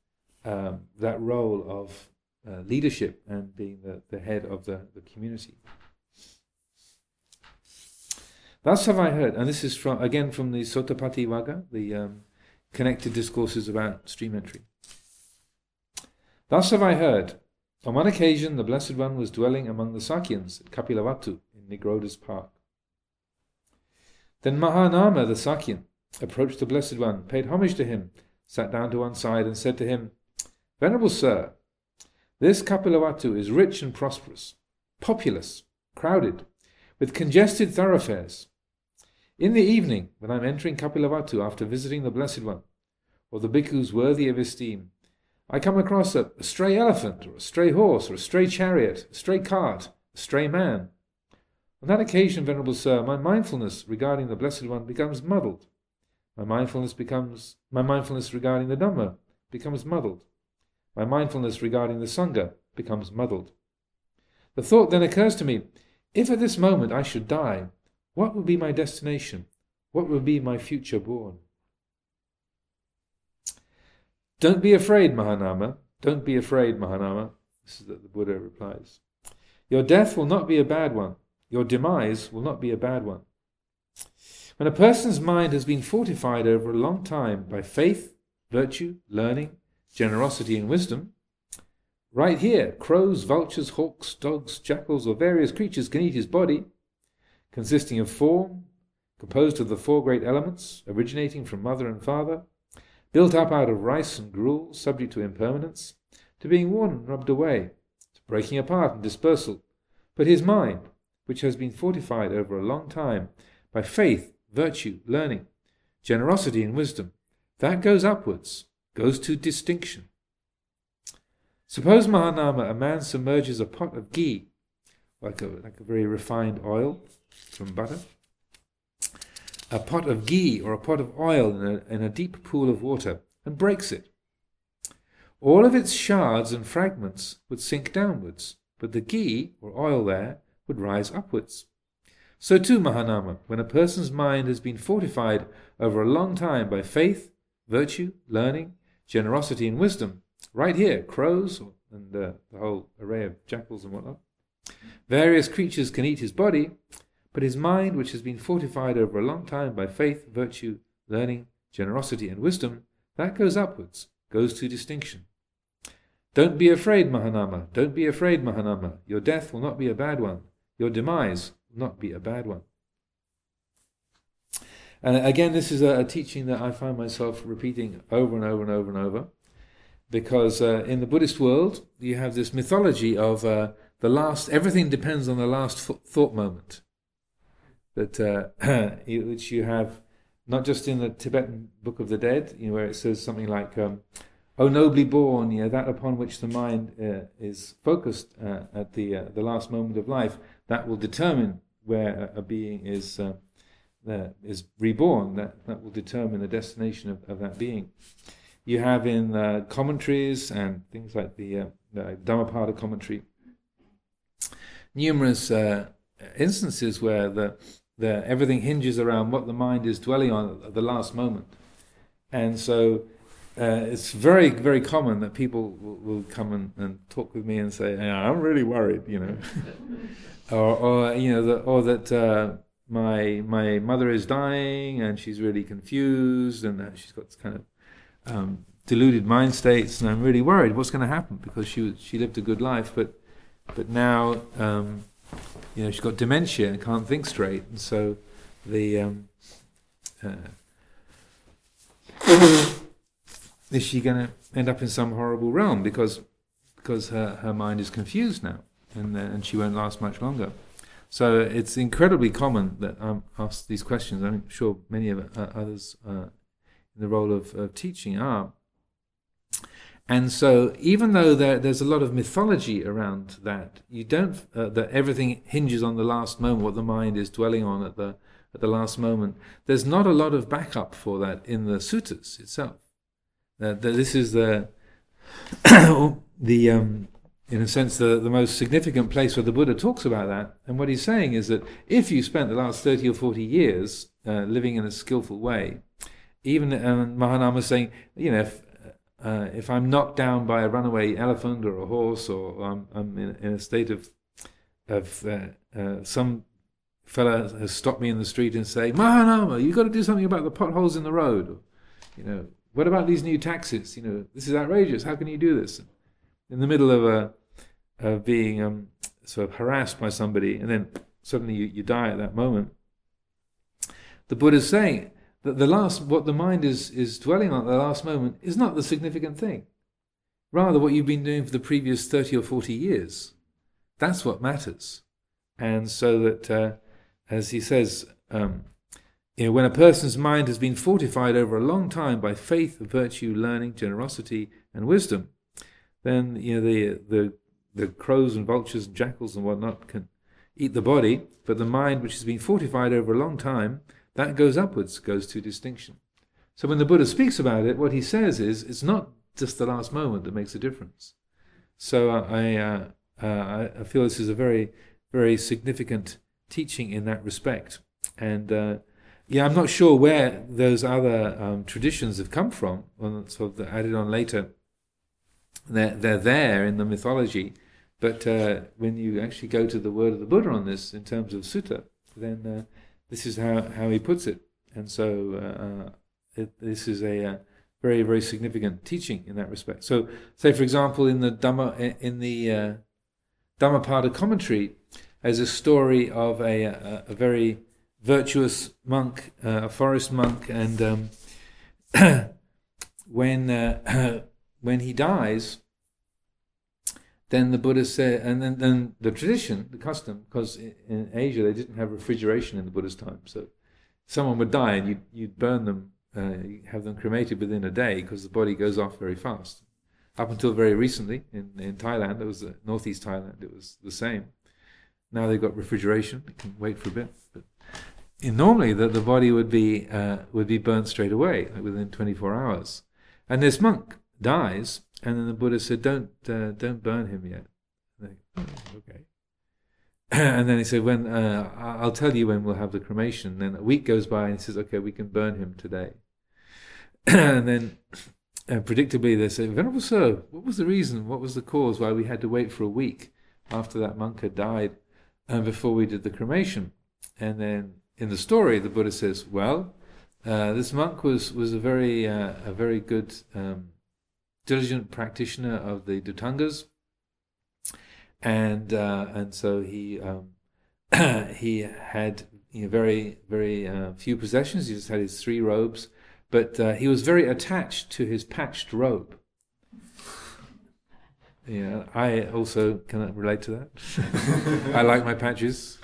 [0.45, 2.11] um, that role of
[2.47, 5.55] uh, leadership and being the, the head of the, the community.
[8.63, 12.21] Thus have I heard, and this is from again from the Sotapatti Vagga, the um,
[12.75, 14.61] connected discourses about stream entry.
[16.51, 17.41] Thus have I heard
[17.87, 22.17] on one occasion, the Blessed One was dwelling among the Sakyans at Kapilavatthu in Nigrodha's
[22.17, 22.51] park.
[24.43, 25.85] Then Mahanama, the Sakyan,
[26.21, 28.11] approached the Blessed One, paid homage to him,
[28.47, 30.11] sat down to one side, and said to him,
[30.81, 31.53] Venerable Sir,
[32.41, 34.57] this Kapilavatthu is rich and prosperous,
[35.01, 35.63] populous,
[35.95, 36.45] crowded,
[36.99, 38.49] with congested thoroughfares.
[39.39, 42.63] In the evening, when I am entering Kapilavatthu after visiting the Blessed One,
[43.31, 44.91] or the bhikkhus worthy of esteem.
[45.49, 49.07] I come across a, a stray elephant, or a stray horse, or a stray chariot,
[49.11, 50.89] a stray cart, a stray man.
[51.83, 55.67] On that occasion, Venerable Sir, my mindfulness regarding the Blessed One becomes muddled.
[56.37, 59.17] My mindfulness becomes my mindfulness regarding the Dhamma
[59.51, 60.23] becomes muddled.
[60.95, 63.53] My mindfulness regarding the Sangha becomes muddled.
[64.55, 65.63] The thought then occurs to me
[66.15, 67.67] if at this moment I should die,
[68.15, 69.47] what would be my destination?
[69.93, 71.39] What would be my future born?
[74.39, 75.77] Don't be afraid, Mahanama.
[76.03, 77.31] Don't be afraid, Mahanama.
[77.65, 79.01] This is that the Buddha replies.
[79.69, 81.17] Your death will not be a bad one.
[81.49, 83.21] Your demise will not be a bad one.
[84.59, 88.15] When a person's mind has been fortified over a long time by faith,
[88.51, 89.57] virtue, learning,
[89.93, 91.13] generosity, and wisdom,
[92.13, 96.65] right here, crows, vultures, hawks, dogs, jackals, or various creatures can eat his body,
[97.53, 98.65] consisting of form,
[99.19, 102.43] composed of the four great elements, originating from mother and father,
[103.17, 105.95] built up out of rice and gruel, subject to impermanence,
[106.39, 107.71] to being worn and rubbed away,
[108.13, 109.65] to breaking apart and dispersal.
[110.15, 110.81] But his mind,
[111.25, 113.31] which has been fortified over a long time
[113.73, 115.47] by faith, virtue, learning,
[116.03, 117.13] generosity, and wisdom,
[117.61, 120.11] that goes upwards, goes to distinction.
[121.67, 124.49] Suppose, Mahanama, a man submerges a pot of ghee,
[125.23, 127.01] like a, like a very refined oil
[127.31, 128.01] from butter,
[129.71, 132.71] a pot of ghee or a pot of oil in a, in a deep pool
[132.71, 134.09] of water, and breaks it.
[135.41, 140.39] All of its shards and fragments would sink downwards, but the ghee or oil there
[140.67, 141.67] would rise upwards.
[142.39, 145.47] So too, Mahanama, when a person's mind has been fortified
[145.81, 147.31] over a long time by faith,
[147.69, 148.75] virtue, learning,
[149.07, 154.19] generosity, and wisdom, right here, crows and uh, the whole array of jackals and whatnot,
[155.09, 156.71] various creatures can eat his body,
[157.37, 161.47] but his mind, which has been fortified over a long time by faith, virtue, learning,
[161.71, 162.85] generosity, and wisdom,
[163.19, 165.27] that goes upwards, goes to distinction.
[166.33, 167.67] Don't be afraid, Mahanama.
[167.75, 168.95] Don't be afraid, Mahanama.
[169.07, 170.45] Your death will not be a bad one.
[170.79, 172.63] Your demise will not be a bad one.
[175.03, 178.63] And again, this is a, a, teaching that I find myself repeating over and over
[178.63, 179.27] and over and over,
[180.09, 184.89] because uh, in the Buddhist world, you have this mythology of uh, the last, everything
[184.89, 186.81] depends on the last thought moment.
[187.97, 190.01] That uh, which you have
[190.47, 193.49] not just in the Tibetan Book of the Dead, you know, where it says something
[193.49, 194.03] like, um,
[194.59, 198.93] "O nobly born," you know, that upon which the mind uh, is focused uh, at
[198.93, 203.33] the uh, the last moment of life, that will determine where a, being is uh,
[204.45, 205.35] is reborn.
[205.35, 207.91] That that will determine the destination of, of that being.
[208.65, 209.33] You have in
[209.69, 213.23] commentaries and things like the, uh, the Dhammapada commentary
[214.97, 215.87] numerous uh,
[216.39, 217.57] instances where the
[217.99, 221.47] the everything hinges around what the mind is dwelling on at the last moment,
[222.31, 223.03] and so.
[223.59, 227.57] Uh, it's very, very common that people will, will come and, and, talk with me
[227.57, 229.35] and say, "I'm really worried," you know,
[230.51, 232.57] or, or you know, the, or that uh,
[232.89, 238.35] my my mother is dying and she's really confused and uh, she's got kind of
[238.35, 242.19] um, deluded mind states, and I'm really worried what's going to happen because she she
[242.19, 243.19] lived a good life, but
[243.75, 245.05] but now um,
[245.75, 248.17] you know she's got dementia and can't think straight, and so
[248.65, 249.29] the um,
[250.23, 250.35] uh,
[253.71, 256.21] is she going to end up in some horrible realm because
[256.77, 258.61] because her, her mind is confused now
[258.95, 260.53] and, uh, and she won't last much longer.
[261.11, 264.23] So it's incredibly common that I'm asked these questions.
[264.23, 266.11] I'm sure many of uh, others uh,
[266.95, 268.53] in the role of, of, teaching are.
[270.09, 274.69] And so, even though there, there's a lot of mythology around that, you don't uh,
[274.69, 278.17] that everything hinges on the last moment, what the mind is dwelling on at the
[278.55, 279.37] at the last moment.
[279.67, 282.77] There's not a lot of backup for that in the suttas itself.
[283.61, 284.69] Uh, this is the
[286.41, 287.09] the um,
[287.49, 290.57] in a sense, the, the most significant place where the Buddha talks about that.
[290.67, 294.09] And what he's saying is that if you spent the last 30 or 40 years
[294.27, 295.79] uh, living in a skillful way,
[296.43, 298.63] even um, Mahanama is saying, you know, if,
[299.23, 303.19] uh, if I'm knocked down by a runaway elephant or a horse, or I'm, I'm
[303.19, 304.11] in, in, a state of,
[304.89, 306.45] of uh, uh, some
[307.05, 310.25] fella has stopped me in the street and say, Mahanama, you've got to do something
[310.25, 311.49] about the potholes in the road.
[311.49, 311.57] Or,
[312.17, 313.97] you know, what about these new taxes?
[313.97, 315.03] You know, this is outrageous.
[315.03, 315.81] How can you do this?
[316.51, 317.33] in the middle of a
[317.99, 318.89] of being um,
[319.25, 320.89] sort of harassed by somebody, and then
[321.23, 322.73] suddenly you, you die at that moment.
[324.29, 325.11] The Buddha is saying
[325.47, 328.57] that the last, what the mind is is dwelling on at the last moment, is
[328.57, 329.67] not the significant thing.
[330.53, 333.33] Rather, what you've been doing for the previous thirty or forty years,
[333.99, 335.03] that's what matters.
[335.59, 336.73] And so that, uh,
[337.31, 338.65] as he says, um,
[339.37, 342.79] you know, when a person's mind has been fortified over a long time by faith,
[342.79, 345.31] virtue, learning, generosity, and wisdom,
[346.03, 347.33] then you know the the
[347.75, 350.09] the crows and vultures and jackals and whatnot can
[350.57, 353.83] eat the body, but the mind, which has been fortified over a long time,
[354.17, 355.97] that goes upwards, goes to distinction.
[356.55, 359.67] So when the Buddha speaks about it, what he says is it's not just the
[359.67, 361.15] last moment that makes a difference.
[361.77, 362.85] So I, uh,
[363.23, 364.73] uh, I feel this is a very,
[365.13, 366.17] very significant
[366.49, 367.81] teaching in that respect.
[368.17, 368.77] And uh,
[369.29, 372.85] yeah, I'm not sure where those other um, traditions have come from,
[373.27, 374.55] sort of added on later.
[375.69, 377.55] They're, they're there in the mythology,
[378.01, 381.05] but uh, when you actually go to the word of the Buddha on this in
[381.05, 381.85] terms of sutta,
[382.17, 382.76] then uh,
[383.11, 384.41] this is how, how he puts it.
[384.75, 385.93] And so
[386.37, 387.41] it, this is a
[387.83, 389.85] very very significant teaching in that respect.
[389.85, 392.73] So, say for example, in the Dhamma in the uh,
[393.59, 394.77] Dhammapada commentary,
[395.23, 397.59] there's a story of a, a, a very
[398.03, 401.11] virtuous monk, uh, a forest monk, and um,
[403.07, 404.23] when uh,
[404.61, 405.59] when he dies,
[407.31, 411.53] then the Buddha said, and then, then the tradition, the custom, because in Asia they
[411.53, 413.49] didn't have refrigeration in the Buddha's time, so
[414.07, 416.33] someone would die and you'd, you'd burn them uh,
[416.71, 419.63] have them cremated within a day because the body goes off very fast.
[420.17, 423.91] Up until very recently, in, in Thailand, it was uh, northeast Thailand, it was the
[423.91, 424.29] same.
[425.13, 427.15] Now they've got refrigeration; they can wait for a bit.
[427.35, 427.45] But
[428.23, 432.35] normally, the, the body would be uh, would be burnt straight away, like within 24
[432.35, 432.83] hours.
[433.29, 437.47] And this monk dies, and then the Buddha said, "Don't uh, don't burn him yet."
[438.37, 438.45] Oh,
[438.77, 439.01] okay.
[440.11, 443.57] and then he said, "When uh, I'll tell you when we'll have the cremation." Then
[443.57, 445.95] a week goes by, and he says, "Okay, we can burn him today."
[447.07, 447.79] and then
[448.49, 451.93] uh, predictably they say, Venerable Sir, what was the reason, what was the cause why
[451.93, 453.13] we had to wait for a week
[453.51, 454.77] after that monk had died
[455.29, 456.73] and before we did the cremation?
[457.19, 459.75] And then in the story, the Buddha says, well,
[460.25, 463.69] uh, this monk was, was a very, uh, a very good, um,
[464.47, 466.65] diligent practitioner of the Dhutangas,
[468.23, 470.31] And, uh, and so he, um,
[471.35, 474.69] he had you know, very, very uh, few possessions.
[474.69, 475.89] He just had his three robes
[476.31, 479.17] but uh, he was very attached to his patched robe.
[481.47, 484.75] Yeah, I also can relate to that.
[484.75, 485.79] I like my patches.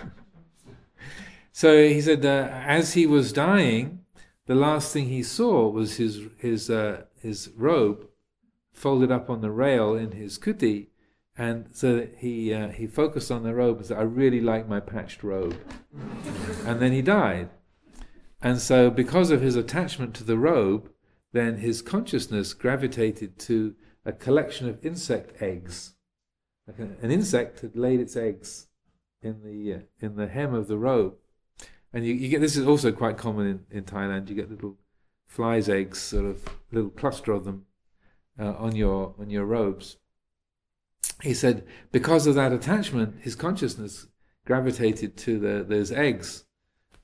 [1.53, 4.01] So he said as he was dying,
[4.47, 8.09] the last thing he saw was his his uh, his robe
[8.83, 10.89] folded up on the rail in his kuti,
[11.37, 14.81] and so he uh, he focused on the robe and said, "I really like my
[14.81, 15.57] patched robe,"
[16.67, 17.49] and then he died.
[18.43, 20.91] And so, because of his attachment to the robe,
[21.33, 25.95] then his consciousness gravitated to a collection of insect eggs.
[26.67, 28.67] Like an insect had laid its eggs
[29.23, 31.15] in the uh, in the hem of the robe,
[31.93, 34.29] and you, you, get this is also quite common in, in Thailand.
[34.29, 34.77] You get little
[35.25, 37.67] flies' eggs, sort of little cluster of them
[38.39, 39.97] uh, on your on your robes.
[41.23, 44.07] He said because of that attachment, his consciousness
[44.45, 46.45] gravitated to the, those eggs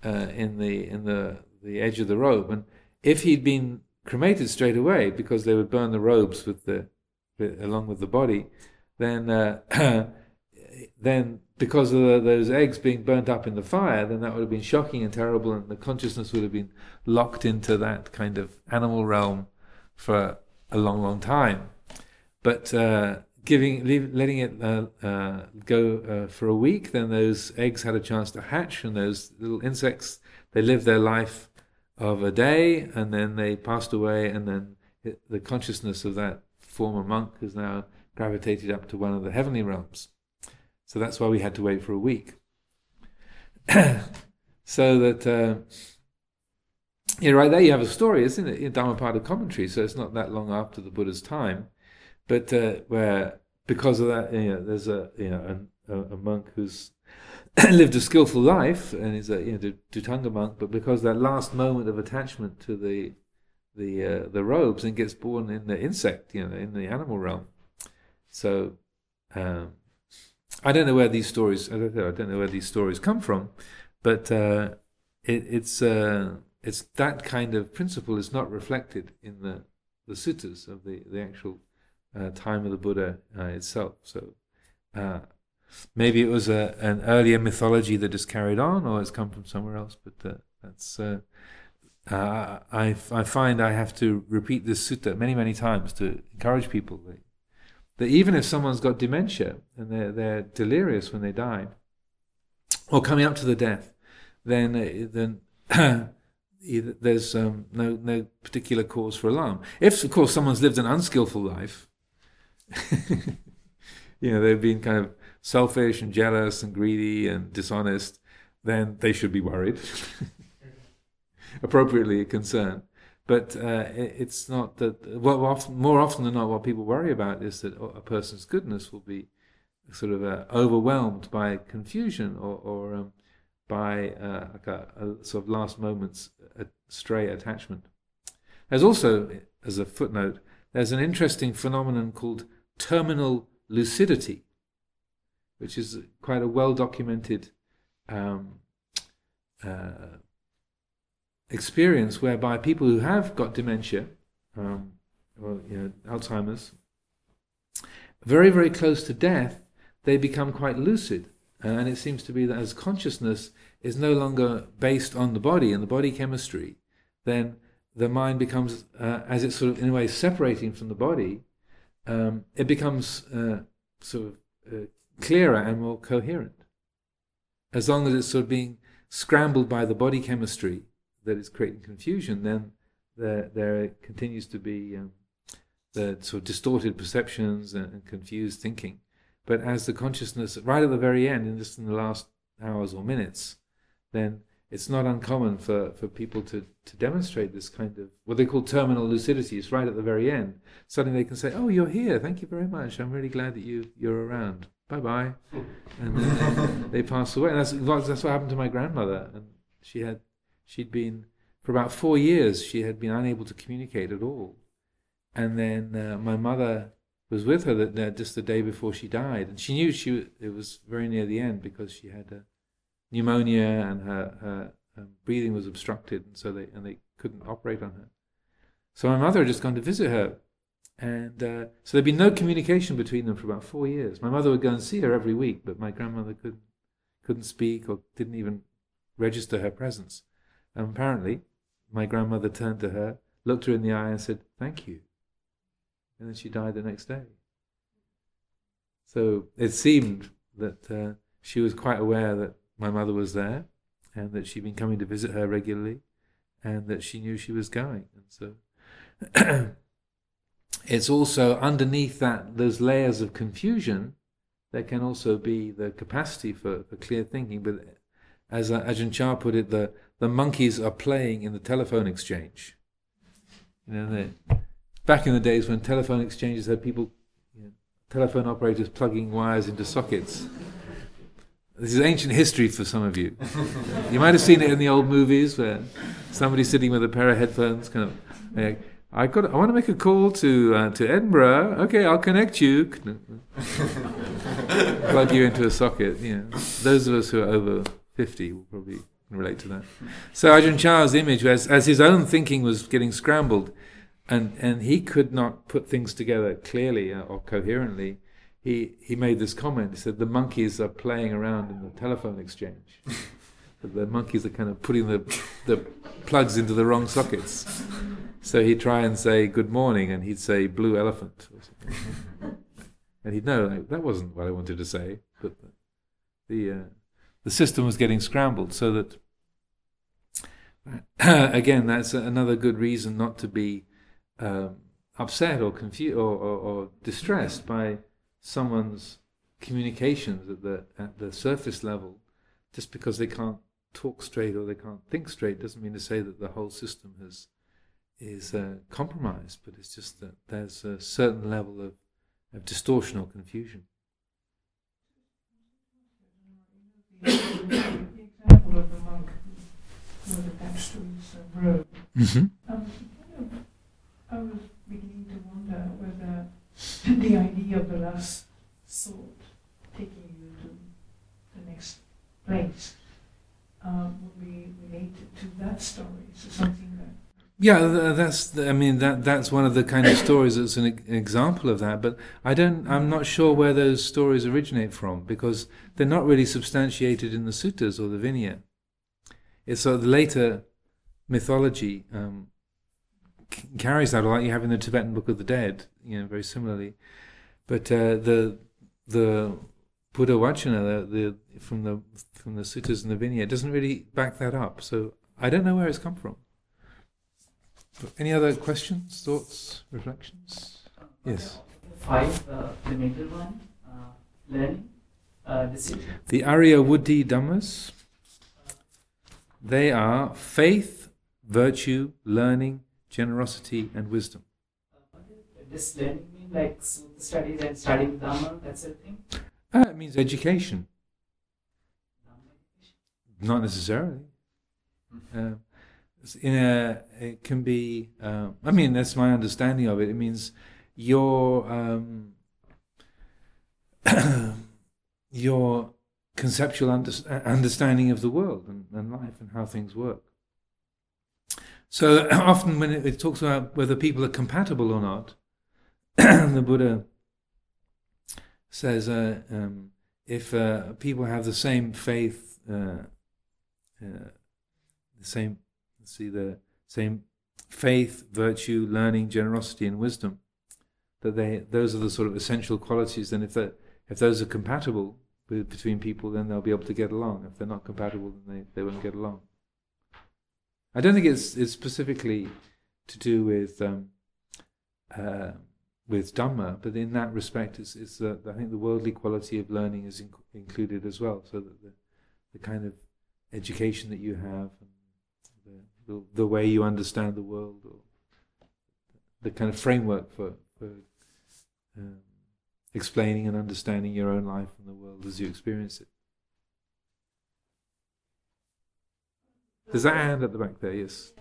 [0.04, 2.64] uh, in the in the the edge of the robe, and
[3.02, 6.86] if he'd been cremated straight away because they would burn the robes with the,
[7.38, 8.46] along with the body,
[8.98, 9.60] then uh,
[11.00, 14.40] then because of the, those eggs being burnt up in the fire, then that would
[14.40, 16.70] have been shocking and terrible, and the consciousness would have been
[17.04, 19.46] locked into that kind of animal realm
[19.94, 20.38] for
[20.70, 21.70] a long, long time.
[22.42, 27.52] But uh, giving leave, letting it uh, uh, go uh, for a week, then those
[27.56, 30.20] eggs had a chance to hatch, and those little insects
[30.52, 31.48] they lived their life
[31.96, 36.42] of a day, and then they passed away, and then it, the consciousness of that
[36.58, 40.08] former monk has now gravitated up to one of the heavenly realms.
[40.84, 42.34] So that's why we had to wait for a week.
[44.64, 45.62] so that uh,
[47.20, 48.60] yeah, right there you have a story, isn't it?
[48.60, 51.68] In Dhammapada commentary, so it's not that long after the Buddha's time
[52.28, 56.46] but uh, where because of that, you know, there's a you know a, a monk
[56.54, 56.92] who's
[57.70, 61.54] lived a skillful life and is a you know Dhutanga monk, but because that last
[61.54, 63.14] moment of attachment to the
[63.74, 67.18] the uh, the robes and gets born in the insect, you know, in the animal
[67.18, 67.46] realm.
[68.30, 68.74] So
[69.34, 69.72] um,
[70.62, 71.68] I don't know where these stories.
[71.68, 73.48] I don't know, I don't know where these stories come from,
[74.02, 74.70] but uh,
[75.24, 79.64] it, it's uh, it's that kind of principle is not reflected in the
[80.06, 81.58] the suttas of the the actual
[82.18, 83.94] uh, time of the Buddha uh, itself.
[84.02, 84.34] So
[84.94, 85.20] uh,
[85.94, 89.44] maybe it was a, an earlier mythology that is carried on, or it's come from
[89.44, 89.96] somewhere else.
[90.02, 91.20] But uh, that's uh,
[92.10, 96.70] uh, I I find I have to repeat this sutta many many times to encourage
[96.70, 97.20] people that,
[97.98, 101.68] that even if someone's got dementia and they're they're delirious when they die,
[102.90, 103.92] or coming up to the death,
[104.44, 104.72] then
[105.12, 105.40] then
[106.60, 109.60] there's um, no no particular cause for alarm.
[109.80, 111.88] If, of course, someone's lived an unskillful life,
[114.20, 118.20] you know, they've been kind of selfish and jealous and greedy and dishonest,
[118.64, 119.78] then they should be worried,
[121.62, 122.82] appropriately concerned.
[123.26, 125.20] But uh, it, it's not that.
[125.20, 128.92] Well, often, more often than not, what people worry about is that a person's goodness
[128.92, 129.28] will be
[129.92, 133.12] sort of uh, overwhelmed by confusion or, or um,
[133.68, 136.30] by uh, like a, a, sort of last moment's
[136.88, 137.84] stray attachment.
[138.68, 139.28] There's also,
[139.64, 140.40] as a footnote,
[140.72, 142.44] there's an interesting phenomenon called
[142.78, 144.44] terminal lucidity,
[145.58, 147.50] which is quite a well documented
[148.08, 148.60] um,
[149.62, 150.18] uh,
[151.50, 154.06] experience whereby people who have got dementia
[154.56, 154.92] um,
[155.40, 156.72] or you know, Alzheimer's,
[158.24, 159.68] very, very close to death,
[160.04, 161.26] they become quite lucid.
[161.64, 163.50] Uh, and it seems to be that as consciousness
[163.82, 166.76] is no longer based on the body and the body chemistry,
[167.24, 167.56] then
[167.94, 171.42] the mind becomes, uh, as it's sort of in a way separating from the body,
[172.06, 173.60] um, it becomes uh,
[174.00, 174.40] sort of
[174.72, 174.86] uh,
[175.20, 176.64] clearer and more coherent.
[177.72, 178.78] As long as it's sort of being
[179.08, 180.82] scrambled by the body chemistry
[181.24, 182.72] that is creating confusion, then
[183.16, 185.12] there, there continues to be um,
[185.92, 189.00] the sort of distorted perceptions and, and confused thinking.
[189.48, 192.26] But as the consciousness, right at the very end, and just in the last
[192.62, 193.56] hours or minutes,
[194.12, 198.44] then it's not uncommon for, for people to, to demonstrate this kind of what they
[198.44, 199.56] call terminal lucidity.
[199.56, 200.60] It's right at the very end.
[200.86, 202.18] Suddenly they can say, "Oh, you're here.
[202.18, 203.00] Thank you very much.
[203.00, 204.66] I'm really glad that you you're around.
[204.86, 205.32] Bye bye,"
[205.98, 207.48] and then they, they pass away.
[207.48, 209.30] And that's that's what happened to my grandmother.
[209.32, 209.46] And
[209.80, 210.20] she had
[210.66, 211.24] she'd been
[211.62, 212.62] for about four years.
[212.62, 214.58] She had been unable to communicate at all.
[215.34, 216.92] And then uh, my mother
[217.30, 220.28] was with her that uh, just the day before she died, and she knew she
[220.40, 222.42] it was very near the end because she had a
[223.10, 227.82] pneumonia and her, her, her breathing was obstructed, and so they and they couldn't operate
[227.82, 228.08] on her.
[228.94, 230.36] So my mother had just gone to visit her,
[230.98, 234.22] and uh, so there'd been no communication between them for about four years.
[234.22, 236.62] My mother would go and see her every week, but my grandmother couldn't
[237.24, 238.62] couldn't speak or didn't even
[239.18, 240.22] register her presence.
[240.74, 241.42] And apparently,
[241.92, 245.00] my grandmother turned to her, looked her in the eye, and said, "Thank you."
[246.18, 247.22] And then she died the next day.
[249.06, 253.66] So it seemed that uh, she was quite aware that my mother was there
[254.14, 256.00] and that she'd been coming to visit her regularly
[256.62, 258.04] and that she knew she was going.
[258.14, 258.54] And so
[260.86, 264.14] it's also underneath that, those layers of confusion,
[264.72, 267.62] there can also be the capacity for, for clear thinking.
[267.62, 267.76] But
[268.50, 272.76] as Ajahn Chah put it, the, the monkeys are playing in the telephone exchange.
[273.86, 274.58] You know, they,
[275.08, 277.10] back in the days when telephone exchanges had people,
[277.56, 277.70] you know,
[278.10, 280.46] telephone operators plugging wires into sockets.
[281.78, 283.34] This is ancient history for some of you.
[284.12, 285.80] You might have seen it in the old movies where
[286.30, 288.76] somebody's sitting with a pair of headphones, kind of.
[289.12, 289.46] I got.
[289.46, 291.82] I want to make a call to uh, to Edinburgh.
[291.84, 292.86] Okay, I'll connect you.
[295.10, 296.18] Plug you into a socket.
[296.20, 297.84] You know, those of us who are over
[298.14, 298.98] fifty will probably
[299.30, 299.84] relate to that.
[300.32, 303.72] So Ajahn Chah's image, as as his own thinking was getting scrambled,
[304.28, 308.18] and and he could not put things together clearly uh, or coherently.
[308.60, 309.92] He he made this comment.
[309.92, 313.02] He said the monkeys are playing around in the telephone exchange.
[313.82, 315.20] the monkeys are kind of putting the
[315.66, 315.78] the
[316.26, 317.84] plugs into the wrong sockets.
[318.40, 321.48] So he'd try and say good morning, and he'd say blue elephant,
[323.24, 325.20] and he'd know like, that wasn't what I wanted to say.
[325.40, 325.54] But
[326.48, 326.84] the uh,
[327.44, 329.16] the system was getting scrambled, so that
[331.18, 333.84] again, that's another good reason not to be
[334.38, 334.76] um,
[335.18, 337.98] upset or confused or, or, or, distressed by
[338.40, 339.18] someone's
[339.60, 342.18] communications at the at the surface level,
[342.72, 343.58] just because they can't
[343.92, 347.14] talk straight or they can't think straight doesn't mean to say that the whole system
[347.20, 347.48] has
[348.20, 351.92] is uh, compromised, but it's just that there's a certain level of,
[352.52, 353.84] of distortion or confusion.
[357.22, 359.28] The example of the monk
[360.26, 361.86] who was attached to his robe.
[362.16, 362.72] Mm-hmm.
[362.72, 362.86] Um,
[364.30, 366.48] I was beginning to wonder whether
[367.04, 367.36] the
[368.18, 368.46] last
[368.88, 369.40] thought
[369.96, 370.76] taking you to
[371.54, 371.98] the next
[372.46, 372.94] place
[373.84, 376.08] um, would be related to that story.
[376.34, 377.14] So something that.
[377.60, 378.58] Yeah, that's.
[378.58, 382.02] I mean, that that's one of the kind of stories that's an, example of that.
[382.02, 382.88] But I don't.
[382.88, 387.52] I'm not sure where those stories originate from because they're not really substantiated in the
[387.52, 388.58] suttas or the Vinaya.
[389.66, 390.64] It's sort of the later
[391.28, 392.48] mythology um,
[393.76, 396.42] carries that, like you have in the Tibetan Book of the Dead, you know, very
[396.42, 396.94] similarly.
[397.68, 398.58] But uh, the
[399.06, 399.52] the
[400.14, 402.00] Buddha Vachana, the, the from the
[402.34, 404.82] from the suttas and the Vinaya, doesn't really back that up.
[404.82, 406.36] So I don't know where it's come from.
[408.18, 410.78] Any other questions, thoughts, reflections?
[411.24, 411.58] Yes.
[411.98, 414.12] Five, uh, the middle one, uh,
[414.48, 414.88] learning,
[415.44, 416.04] uh, decision.
[416.28, 417.90] The Arya Wuddhi Dhammas,
[419.60, 421.10] they are faith,
[421.46, 424.44] virtue, learning, generosity, and wisdom.
[425.70, 429.18] Does learning like so the studies and studying Dhamma, that's the thing?
[429.72, 430.86] Uh, it means education,
[433.40, 434.20] not necessarily.
[436.22, 438.10] It's in a, it can be.
[438.20, 440.08] Um, I mean, that's my understanding of it.
[440.08, 440.52] It means
[440.94, 442.32] your um,
[445.30, 445.90] your
[446.36, 447.12] conceptual under,
[447.44, 450.22] understanding of the world and, and life and how things work.
[451.88, 455.34] So often, when it, it talks about whether people are compatible or not,
[456.54, 457.04] the Buddha
[458.70, 459.90] says uh, um,
[460.26, 463.04] if uh, people have the same faith, uh,
[464.02, 464.30] uh,
[465.18, 465.58] the same,
[466.02, 466.58] see, the
[466.88, 467.22] same
[467.68, 470.40] faith, virtue, learning, generosity, and wisdom,
[471.20, 473.30] that they those are the sort of essential qualities.
[473.30, 476.94] Then, if that if those are compatible with, between people, then they'll be able to
[476.94, 477.46] get along.
[477.46, 479.42] If they're not compatible, then they, they won't get along.
[480.96, 482.48] I don't think it's it's specifically
[483.06, 484.08] to do with um,
[485.16, 485.52] uh,
[486.08, 489.70] with Dhamma, but in that respect, it's, it's the, I think the worldly quality of
[489.70, 491.42] learning is in, included as well.
[491.44, 491.92] So that the,
[492.54, 492.94] the kind of
[493.52, 494.70] education that you have,
[495.66, 497.96] the, the, the way you understand the world, or
[499.42, 500.90] the kind of framework for, for
[501.96, 502.18] um,
[502.94, 506.08] explaining and understanding your own life and the world as you experience it.
[509.90, 511.32] There's that hand at the back there, yes.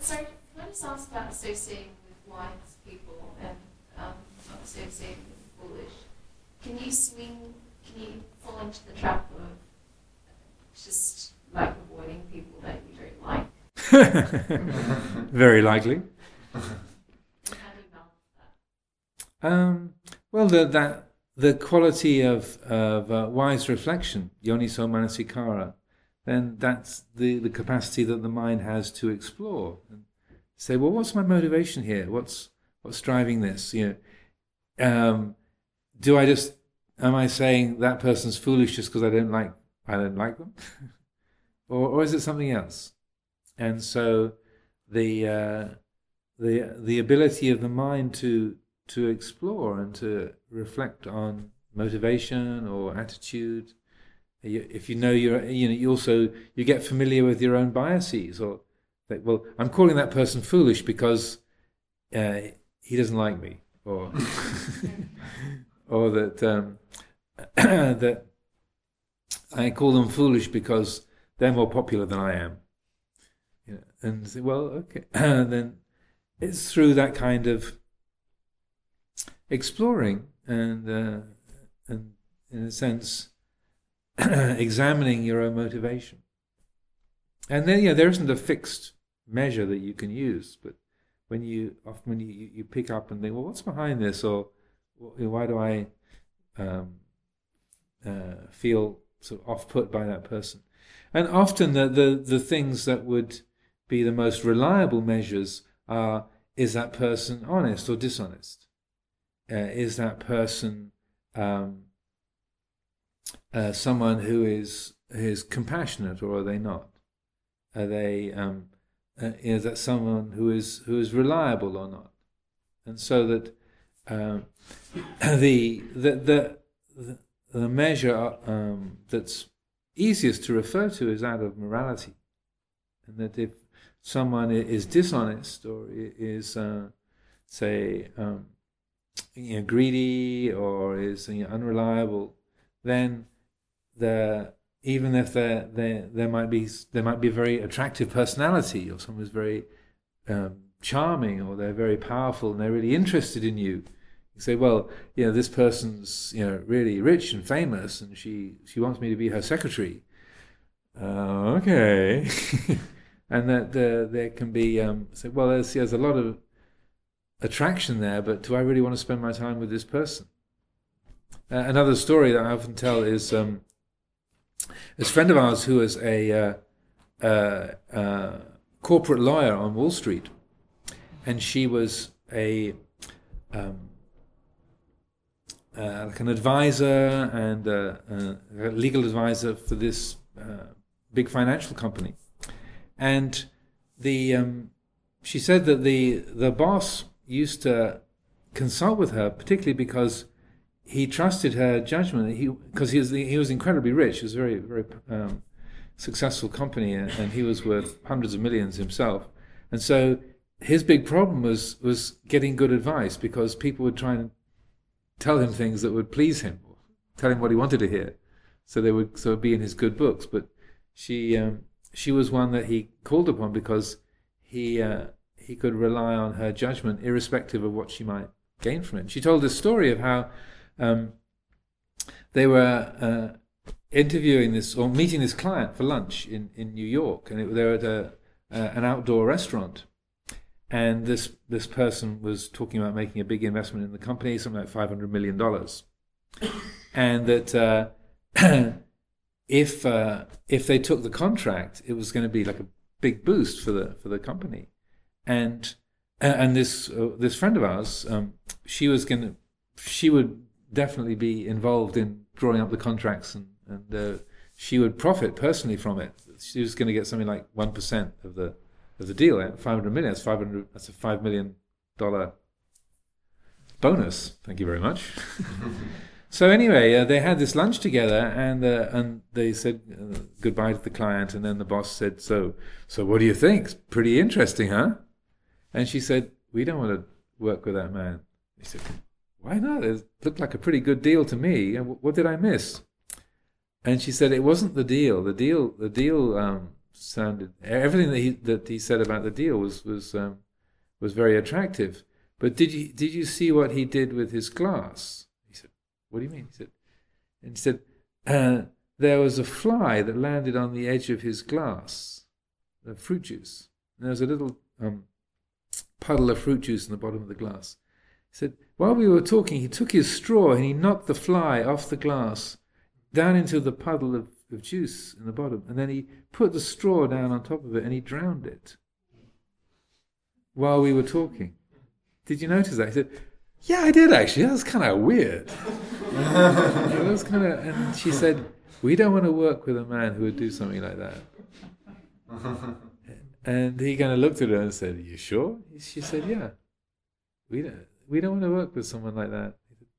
[0.00, 1.90] Sorry, can I just ask about associating
[2.26, 2.52] with um,
[4.76, 5.92] not associating with foolish?
[6.62, 7.54] Can you swing,
[7.86, 9.48] can you fall into the trap of
[10.74, 13.46] just like avoiding people that you don't like?
[15.30, 16.02] Very likely.
[19.40, 19.94] Um,
[20.32, 25.74] well, the, that the quality of of uh, wise reflection, yoniso manasikara,
[26.26, 30.02] then that's the, the capacity that the mind has to explore and
[30.56, 32.10] say, well, what's my motivation here?
[32.10, 32.50] What's
[32.82, 33.72] what's driving this?
[33.72, 33.94] You know,
[34.80, 35.36] um,
[35.98, 36.54] do I just
[37.00, 39.52] am I saying that person's foolish just because I don't like
[39.86, 40.54] I don't like them,
[41.68, 42.92] or or is it something else?
[43.56, 44.32] And so
[44.90, 45.68] the uh,
[46.38, 48.56] the the ability of the mind to
[48.88, 53.72] to explore and to reflect on motivation or attitude.
[54.42, 58.40] If you know you're, you know, you also you get familiar with your own biases,
[58.40, 58.60] or
[59.10, 61.38] well, I'm calling that person foolish because
[62.14, 62.40] uh,
[62.80, 64.12] he doesn't like me, or
[65.88, 66.78] or that um,
[67.56, 68.26] that
[69.54, 71.06] I call them foolish because
[71.38, 72.58] they're more popular than I am.
[73.66, 75.76] You know, and say, well, okay, then
[76.40, 77.78] it's through that kind of
[79.50, 81.20] exploring and uh,
[81.86, 82.12] and
[82.50, 83.30] in a sense
[84.18, 86.18] examining your own motivation.
[87.50, 88.92] And then yeah, there isn't a fixed
[89.26, 90.74] measure that you can use, but
[91.28, 94.48] when you often when you, you pick up and think, well, what's behind this, or
[94.98, 95.86] why do I
[96.56, 96.94] um,
[98.06, 100.60] uh, feel sort of off put by that person?
[101.14, 103.40] And often the, the the things that would
[103.88, 106.26] be the most reliable measures are
[106.56, 108.68] is that person honest or dishonest?
[109.50, 110.92] uh, is that person
[111.34, 111.84] um,
[113.52, 114.94] uh, someone who is
[115.42, 116.88] compassionate or are they not?
[117.74, 118.66] Are they um,
[119.20, 122.12] uh, is that someone who is who is reliable or not?
[122.84, 123.56] And so that
[124.08, 124.46] um,
[125.20, 126.10] the, the
[126.96, 127.18] the
[127.52, 129.48] the measure um, that's
[129.96, 132.14] easiest to refer to is that of morality,
[133.06, 133.50] and that if
[134.00, 136.88] someone is dishonest or is uh,
[137.46, 138.46] say um,
[139.34, 142.34] you know, greedy or is you know, unreliable,
[142.84, 143.26] then
[143.96, 144.52] the
[144.82, 149.24] even if there there might be there might be a very attractive personality or someone
[149.24, 149.64] who's very
[150.28, 153.82] um, charming or they're very powerful and they're really interested in you.
[154.38, 158.52] You say, well, you know, this person's you know really rich and famous, and she
[158.64, 160.02] she wants me to be her secretary.
[161.00, 162.30] Uh, okay,
[163.30, 166.38] and that there there can be um, say, well, there's there's a lot of
[167.40, 170.28] attraction there, but do I really want to spend my time with this person?
[171.50, 173.62] Uh, another story that I often tell is um,
[174.96, 178.36] this friend of ours who was a uh, uh, uh,
[178.82, 180.28] corporate lawyer on Wall Street,
[181.26, 182.74] and she was a
[183.52, 183.87] um,
[185.78, 190.66] uh, like an advisor and a, a legal advisor for this uh,
[191.12, 192.14] big financial company,
[192.98, 193.46] and
[193.98, 194.70] the um,
[195.22, 198.00] she said that the the boss used to
[198.54, 200.24] consult with her, particularly because
[200.84, 202.36] he trusted her judgment.
[202.36, 204.18] He because he was he was incredibly rich.
[204.18, 205.42] He was a very very um,
[205.96, 209.28] successful company, and, and he was worth hundreds of millions himself.
[209.70, 210.18] And so
[210.60, 214.30] his big problem was was getting good advice because people would try and
[215.18, 216.60] tell him things that would please him,
[217.16, 218.16] tell him what he wanted to hear,
[218.66, 220.26] so they would of be in his good books.
[220.26, 220.48] But
[220.94, 221.60] she um,
[221.92, 223.98] she was one that he called upon because
[224.42, 225.06] he uh,
[225.36, 228.28] he could rely on her judgment, irrespective of what she might
[228.60, 229.10] gain from it.
[229.10, 230.30] She told a story of how
[230.78, 231.14] um,
[232.32, 237.30] they were uh, interviewing this or meeting this client for lunch in, in New York,
[237.30, 238.12] and it, they were at a,
[238.52, 239.84] uh, an outdoor restaurant.
[240.70, 244.60] And this this person was talking about making a big investment in the company, something
[244.60, 245.84] like five hundred million dollars,
[246.94, 247.88] and that uh,
[249.48, 252.66] if uh, if they took the contract, it was going to be like a
[253.00, 254.68] big boost for the for the company,
[255.26, 255.74] and
[256.20, 258.34] and this uh, this friend of ours, um,
[258.66, 259.34] she was going to
[259.80, 260.42] she would
[260.72, 264.18] definitely be involved in drawing up the contracts and and uh,
[264.54, 266.12] she would profit personally from it.
[266.40, 268.54] She was going to get something like one percent of the
[268.98, 269.40] of the deal.
[269.56, 270.12] Five hundred million.
[270.12, 270.66] That's five hundred.
[270.72, 271.54] That's a five million
[271.96, 272.32] dollar
[273.80, 274.36] bonus.
[274.44, 275.12] Thank you very much.
[276.30, 280.72] so anyway, uh, they had this lunch together, and uh, and they said uh, goodbye
[280.72, 282.54] to the client, and then the boss said, "So,
[282.86, 283.66] so what do you think?
[283.66, 284.96] It's pretty interesting, huh?"
[285.72, 287.04] And she said, "We don't want to
[287.38, 288.20] work with that man."
[288.58, 288.80] He said,
[289.40, 289.84] "Why not?
[289.84, 291.76] It looked like a pretty good deal to me.
[291.76, 292.82] What did I miss?"
[293.84, 295.22] And she said, "It wasn't the deal.
[295.22, 296.70] The deal, the deal um,
[297.00, 300.38] sounded everything that he that he said about the deal was was um,
[301.00, 302.04] was very attractive.
[302.38, 305.70] But did you did you see what he did with his glass?" He said,
[306.10, 306.70] "What do you mean?" He said,
[307.42, 307.80] and he said,
[308.26, 308.62] uh,
[308.98, 312.24] "There was a fly that landed on the edge of his glass,
[312.84, 313.68] the fruit juice.
[313.98, 315.04] And there was a little um,
[316.00, 317.76] puddle of fruit juice in the bottom of the glass.
[318.30, 321.62] He said, while we were talking, he took his straw and he knocked the fly
[321.62, 322.58] off the glass
[323.12, 325.64] down into the puddle of, of juice in the bottom.
[325.68, 328.76] And then he put the straw down on top of it and he drowned it
[330.54, 331.54] while we were talking.
[332.26, 332.88] Did you notice that?
[332.88, 333.10] He said,
[333.62, 334.44] Yeah, I did actually.
[334.44, 335.50] That was kind of weird.
[336.12, 338.44] it was kind of, and she said,
[338.82, 341.16] We don't want to work with a man who would do something like that.
[343.44, 345.56] And he kind of looked at her and said, Are you sure?
[345.78, 346.50] She said, Yeah.
[347.48, 349.54] We don't, we don't want to work with someone like that.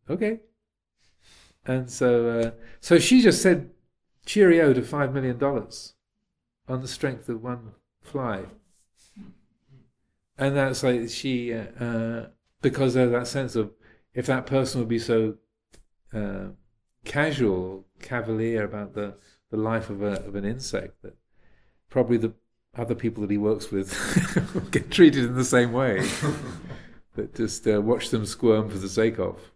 [0.08, 0.42] Okay.
[1.66, 3.72] And so, uh, so she just said
[4.26, 5.42] cheerio to $5 million
[6.68, 8.44] on the strength of one fly.
[10.38, 12.28] And that's like she, uh, uh,
[12.62, 13.72] because of that sense of
[14.14, 15.36] if that person would be so
[16.14, 16.50] uh,
[17.04, 19.16] casual, cavalier about the,
[19.52, 21.16] the life of, a, of an insect, that
[21.90, 22.34] probably the
[22.76, 23.92] other people that he works with
[24.72, 26.08] get treated in the same way.
[27.16, 29.52] that just uh, watch them squirm for the sake of.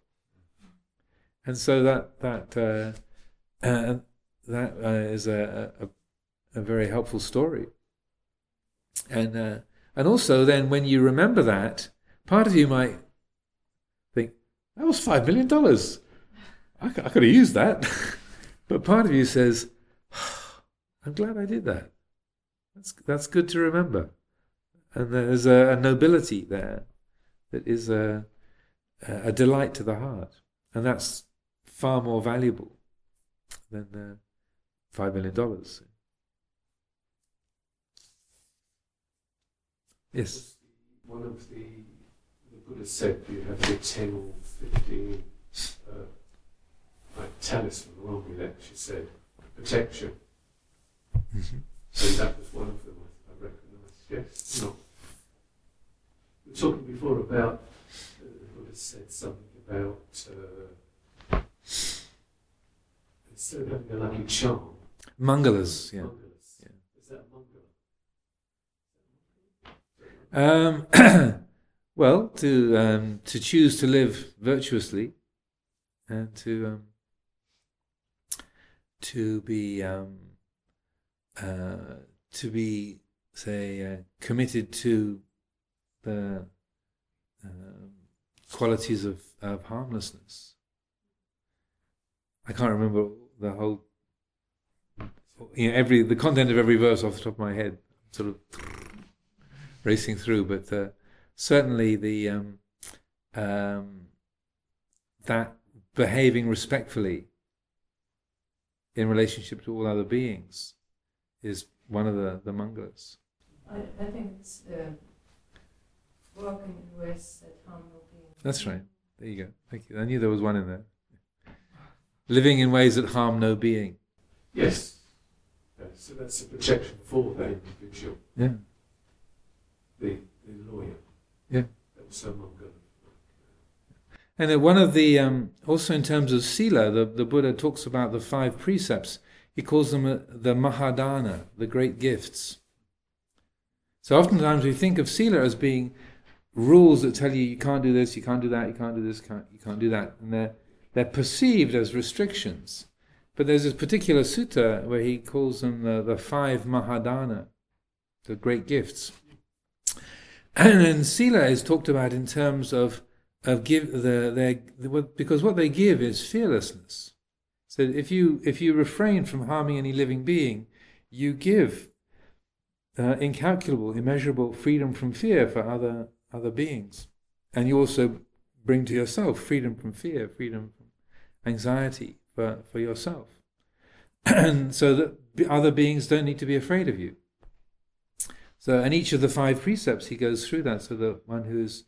[1.46, 2.56] And so that that
[3.62, 3.98] uh, uh,
[4.48, 7.66] that uh, is a, a, a very helpful story.
[9.10, 9.58] And uh,
[9.96, 11.90] and also then when you remember that,
[12.26, 12.98] part of you might
[14.14, 14.32] think
[14.76, 16.00] that was five million dollars.
[16.80, 17.88] I, I could have used that,
[18.68, 19.70] but part of you says,
[21.04, 21.90] I'm glad I did that.
[22.74, 24.10] That's that's good to remember,
[24.94, 26.84] and there's a, a nobility there
[27.50, 28.26] that is a
[29.06, 30.34] a delight to the heart,
[30.72, 31.24] and that's
[31.64, 32.78] far more valuable
[33.70, 34.14] than uh,
[34.94, 35.82] five million dollars.
[40.12, 40.54] Yes.
[41.04, 41.64] One of the
[42.52, 45.24] the Buddha said you have the ten or fifteen
[45.90, 46.06] uh,
[47.18, 48.54] like talisman, amulet.
[48.60, 49.08] She said
[49.56, 50.12] protection.
[51.36, 51.58] Mm-hmm.
[51.90, 54.04] So that was one of them I, I recognised.
[54.08, 54.76] Yes, no.
[56.46, 60.28] We were talking before about uh, the Buddha said something about
[61.32, 61.40] uh,
[63.32, 64.73] instead of having a lucky charm.
[65.20, 66.02] Mangalas, yeah.
[66.02, 66.60] Mangalas.
[66.62, 66.68] Yeah.
[67.00, 67.70] Is that mangala?
[70.32, 71.44] Um,
[71.96, 75.12] well, to um, to choose to live virtuously,
[76.08, 76.82] and to um,
[79.02, 80.18] to be um,
[81.40, 81.76] uh,
[82.32, 83.00] to be,
[83.32, 85.20] say, uh, committed to
[86.02, 86.46] the
[87.44, 87.48] uh,
[88.52, 90.54] qualities of, of harmlessness.
[92.46, 93.08] I can't remember
[93.40, 93.84] the whole,
[95.54, 97.78] you know, every the content of every verse off the top of my head,
[98.12, 98.36] sort of
[99.82, 100.88] racing through, but uh,
[101.34, 102.58] certainly the um,
[103.34, 104.06] um,
[105.26, 105.56] that
[105.94, 107.24] behaving respectfully
[108.94, 110.74] in relationship to all other beings
[111.42, 113.16] is one of the, the mangalas.
[113.70, 114.90] I, I think it's uh,
[116.34, 118.24] Walking in ways that harm no being.
[118.42, 118.82] That's right.
[119.18, 119.50] There you go.
[119.70, 120.00] Thank you.
[120.00, 120.82] I knew there was one in there.
[122.26, 123.96] Living in ways that harm no being.
[124.52, 124.96] Yes.
[125.94, 128.52] So that's a protection for that individual, Yeah.
[130.00, 130.96] the, the lawyer.
[131.50, 131.62] Yeah.
[131.96, 132.72] That was someone going
[134.38, 138.12] And one of the, um, also in terms of sila, the, the Buddha talks about
[138.12, 139.18] the five precepts.
[139.54, 142.58] He calls them uh, the mahadana, the great gifts.
[144.02, 145.94] So oftentimes we think of sila as being
[146.54, 149.02] rules that tell you you can't do this, you can't do that, you can't do
[149.02, 150.16] this, can't, you can't do that.
[150.20, 150.54] And they're,
[150.92, 152.86] they're perceived as restrictions.
[153.36, 157.46] But there's this particular sutta where he calls them the, the five mahadana,
[158.24, 159.12] the great gifts.
[160.56, 163.02] And then sila is talked about in terms of
[163.44, 164.54] of give the their
[165.16, 167.14] because what they give is fearlessness.
[167.66, 170.68] So if you if you refrain from harming any living being,
[171.10, 171.90] you give
[172.96, 177.08] uh, incalculable, immeasurable freedom from fear for other other beings,
[177.52, 178.20] and you also
[178.64, 180.86] bring to yourself freedom from fear, freedom from
[181.52, 183.28] anxiety for for yourself,
[184.26, 187.16] and so that other beings don't need to be afraid of you.
[188.58, 190.82] So, and each of the five precepts he goes through that.
[190.82, 191.84] So the one who's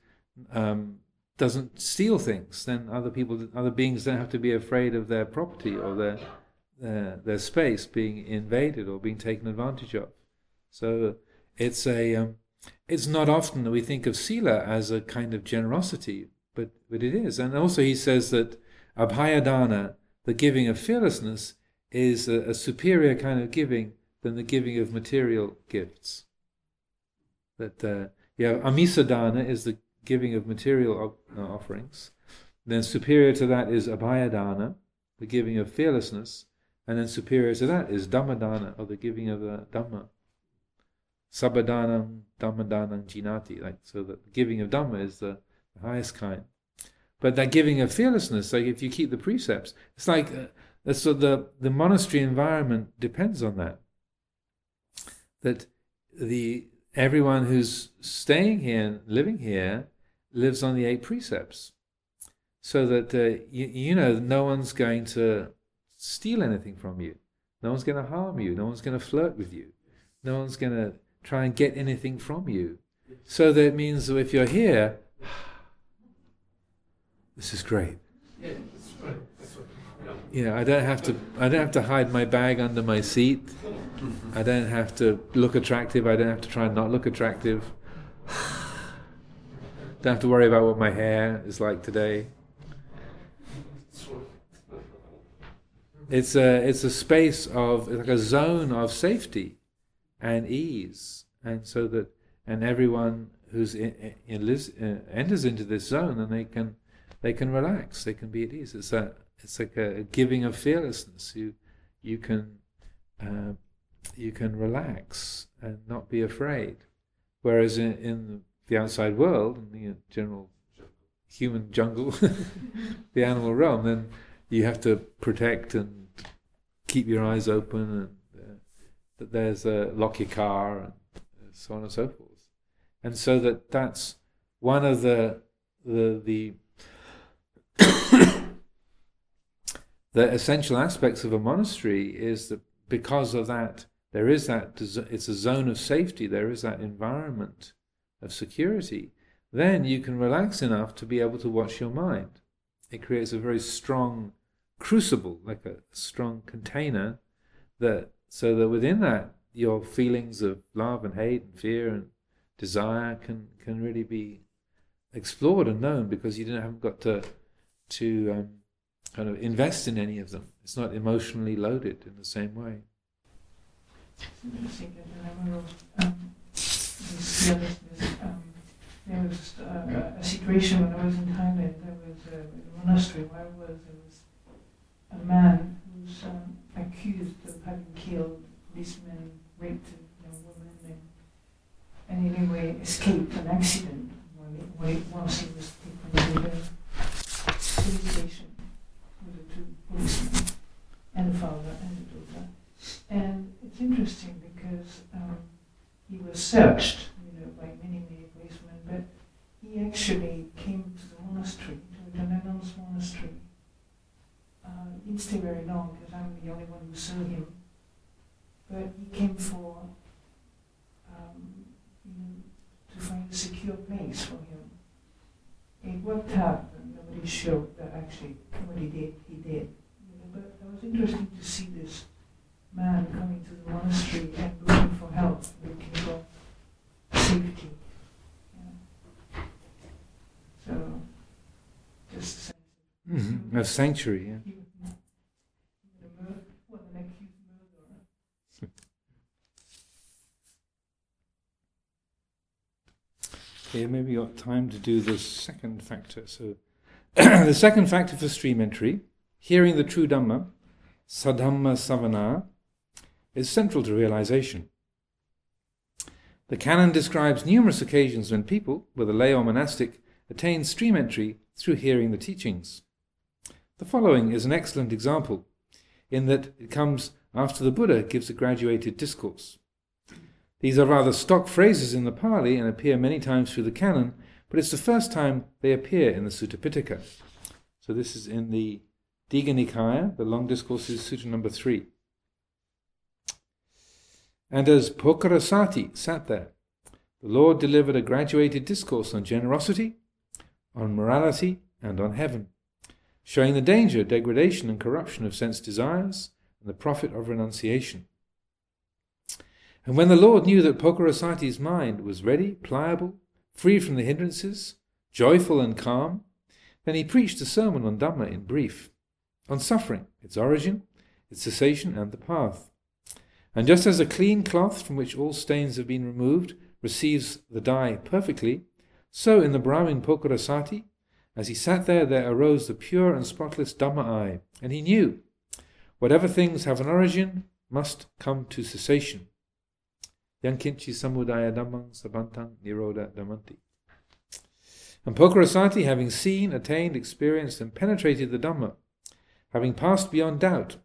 [0.52, 0.98] um,
[1.38, 5.24] doesn't steal things, then other people, other beings don't have to be afraid of their
[5.24, 6.18] property or their
[6.78, 10.08] their, their space being invaded or being taken advantage of.
[10.70, 11.16] So
[11.56, 12.34] it's a um,
[12.88, 17.02] it's not often that we think of sila as a kind of generosity, but but
[17.02, 17.38] it is.
[17.38, 18.60] And also he says that
[18.98, 19.94] abhayadana,
[20.26, 21.54] the giving of fearlessness,
[21.90, 26.24] is a, a superior kind of giving than the giving of material gifts.
[27.58, 32.10] That uh, yeah, amisadana is the giving of material uh, offerings.
[32.66, 34.74] Then superior to that is abhayadana,
[35.18, 36.46] the giving of fearlessness.
[36.88, 40.06] And then superior to that is dhammadana, or the giving of the dhamma.
[41.32, 43.60] Sabbadanam dhammadanam jinati.
[43.60, 45.38] Like, so the giving of dhamma is the,
[45.74, 46.42] the highest kind.
[47.20, 50.28] But that giving of fearlessness, like if you keep the precepts, it's like,
[50.86, 53.80] uh, so the, the monastery environment depends on that.
[55.42, 55.66] That
[56.12, 59.88] the everyone who's staying here, living here,
[60.32, 61.72] lives on the eight precepts.
[62.62, 65.48] So that, uh, you, you know, no one's going to
[65.96, 67.16] steal anything from you.
[67.62, 68.54] No one's going to harm you.
[68.54, 69.72] No one's going to flirt with you.
[70.22, 72.78] No one's going to try and get anything from you.
[73.24, 74.98] So that means if you're here,
[77.36, 77.98] this is great.
[78.40, 79.16] Yeah, that's right.
[79.38, 81.16] That's what, Yeah, I don't have to.
[81.38, 83.48] I don't have to hide my bag under my seat.
[84.34, 86.06] I don't have to look attractive.
[86.06, 87.64] I don't have to try and not look attractive.
[90.02, 92.26] Don't have to worry about what my hair is like today.
[96.08, 99.56] It's a it's a space of like a zone of safety
[100.20, 102.14] and ease, and so that
[102.46, 106.76] and everyone who's in, in lives, uh, enters into this zone, and they can
[107.26, 108.72] they can relax, they can be at ease.
[108.72, 109.12] It's a
[109.42, 111.34] it's like a, giving of fearlessness.
[111.34, 111.54] You
[112.00, 112.58] you can
[113.20, 113.54] uh,
[114.14, 116.76] you can relax and not be afraid.
[117.42, 120.50] Whereas in, in the outside world, in the general
[121.28, 122.12] human jungle,
[123.14, 124.10] the animal realm, then
[124.48, 126.06] you have to protect and
[126.86, 128.54] keep your eyes open, and uh,
[129.18, 130.92] that there's a lock your car, and
[131.50, 132.50] so on and so forth.
[133.02, 134.14] And so that that's
[134.60, 135.42] one of the
[135.84, 136.54] the the
[140.16, 145.28] the essential aspects of a monastery is that because of that there is that it's
[145.28, 147.72] a zone of safety there is that environment
[148.22, 149.12] of security
[149.52, 152.40] then you can relax enough to be able to watch your mind.
[152.90, 154.32] It creates a very strong
[154.78, 157.18] crucible like a strong container
[157.78, 162.06] that so that within that your feelings of love and hate and fear and
[162.58, 164.42] desire can can really be
[165.14, 167.22] explored and known because you haven't got to
[167.88, 168.48] to um,
[169.16, 170.44] kind of invest in any of them.
[170.62, 172.82] It's not emotionally loaded in the same way.
[179.06, 181.74] there was uh, a situation when I was in Thailand.
[181.84, 183.78] There was a, a monastery where I was.
[183.86, 184.20] There was
[185.12, 188.42] a man who was um, accused of having killed
[188.72, 190.98] policemen, raped a young woman,
[192.08, 196.50] and, and anyway escaped an accident while he, whilst he was taken to the
[197.00, 198.46] police station
[199.24, 202.48] with the two policemen and the father and the daughter.
[203.10, 205.36] And it's interesting because um,
[206.10, 209.02] he was searched, you know, by many, many policemen, but
[209.62, 213.30] he actually came to the monastery, to the Nuns monastery.
[214.64, 217.46] Uh, he didn't stay very long because I'm the only one who saw him.
[218.70, 219.82] But he came for,
[221.14, 221.64] um,
[222.04, 224.70] you know, to find a secure place for him.
[225.86, 229.68] It worked out, but nobody showed that actually what he did, he did.
[230.10, 232.06] You know, but it was interesting to see this
[232.74, 236.24] man coming to the monastery and looking for help, looking for
[237.18, 237.70] safety.
[238.56, 239.42] Yeah.
[240.66, 241.00] So,
[242.14, 242.56] just a sense of
[243.08, 243.56] Mm-hmm.
[243.58, 244.38] A sanctuary, yeah.
[244.44, 244.66] he would-
[246.02, 248.70] the mur- well, the accused murderer.
[253.76, 256.26] Okay, maybe got time to do the second factor.
[256.26, 256.54] So,
[257.14, 259.00] the second factor for stream entry,
[259.38, 260.46] hearing the true Dhamma,
[261.06, 262.44] Sadhamma Savana,
[263.34, 264.70] is central to realization.
[266.48, 270.00] The canon describes numerous occasions when people, whether lay or monastic,
[270.30, 272.80] attain stream entry through hearing the teachings.
[273.76, 275.44] The following is an excellent example,
[276.10, 279.58] in that it comes after the Buddha gives a graduated discourse.
[280.60, 284.14] These are rather stock phrases in the Pali and appear many times through the canon,
[284.48, 287.02] but it's the first time they appear in the Sutta Pitaka.
[287.80, 288.82] So this is in the
[289.30, 291.86] Digha Nikaya, the long discourses, Sutta number three.
[294.50, 296.52] And as Pokkharasati sat there,
[297.20, 299.96] the Lord delivered a graduated discourse on generosity,
[300.74, 302.48] on morality, and on heaven,
[303.22, 306.30] showing the danger, degradation, and corruption of sense desires
[306.60, 308.06] and the profit of renunciation.
[309.86, 313.14] And when the Lord knew that Pokkharasati's mind was ready, pliable,
[313.54, 314.74] free from the hindrances,
[315.12, 316.22] joyful and calm,
[316.84, 318.90] then he preached a sermon on Dhamma in brief,
[319.48, 320.82] on suffering, its origin,
[321.30, 322.68] its cessation, and the path.
[323.54, 327.60] And just as a clean cloth from which all stains have been removed receives the
[327.60, 328.64] dye perfectly,
[329.12, 330.84] so in the Brahmin Pokkharasati,
[331.36, 335.20] as he sat there, there arose the pure and spotless Dhamma eye, and he knew
[336.00, 339.28] whatever things have an origin must come to cessation.
[340.44, 343.56] Yankinchi samudaya dhammang sabantang niroda dhamanti.
[345.06, 348.72] And Pokkharasati, having seen, attained, experienced, and penetrated the Dhamma,
[349.50, 350.78] having passed beyond doubt,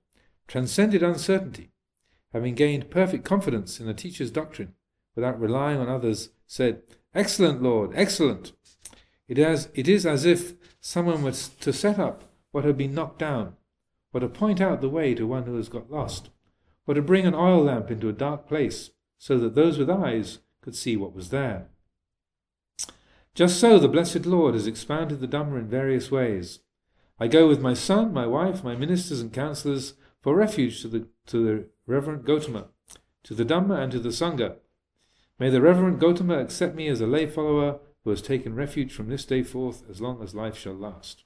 [0.47, 1.71] transcended uncertainty,
[2.31, 4.75] having gained perfect confidence in the teacher's doctrine
[5.15, 6.83] without relying on others, said,
[7.15, 8.53] Excellent, Lord, excellent!
[9.27, 13.19] It is, it is as if someone was to set up what had been knocked
[13.19, 13.55] down,
[14.13, 16.29] or to point out the way to one who has got lost,
[16.85, 18.91] or to bring an oil lamp into a dark place
[19.21, 21.67] so that those with eyes could see what was there.
[23.35, 26.61] Just so the blessed Lord has expounded the Dhamma in various ways.
[27.19, 29.93] I go with my son, my wife, my ministers and counsellors
[30.23, 32.69] for refuge to the, to the Reverend Gotama,
[33.21, 34.55] to the Dhamma and to the Sangha.
[35.37, 39.09] May the Reverend Gotama accept me as a lay follower who has taken refuge from
[39.09, 41.25] this day forth as long as life shall last.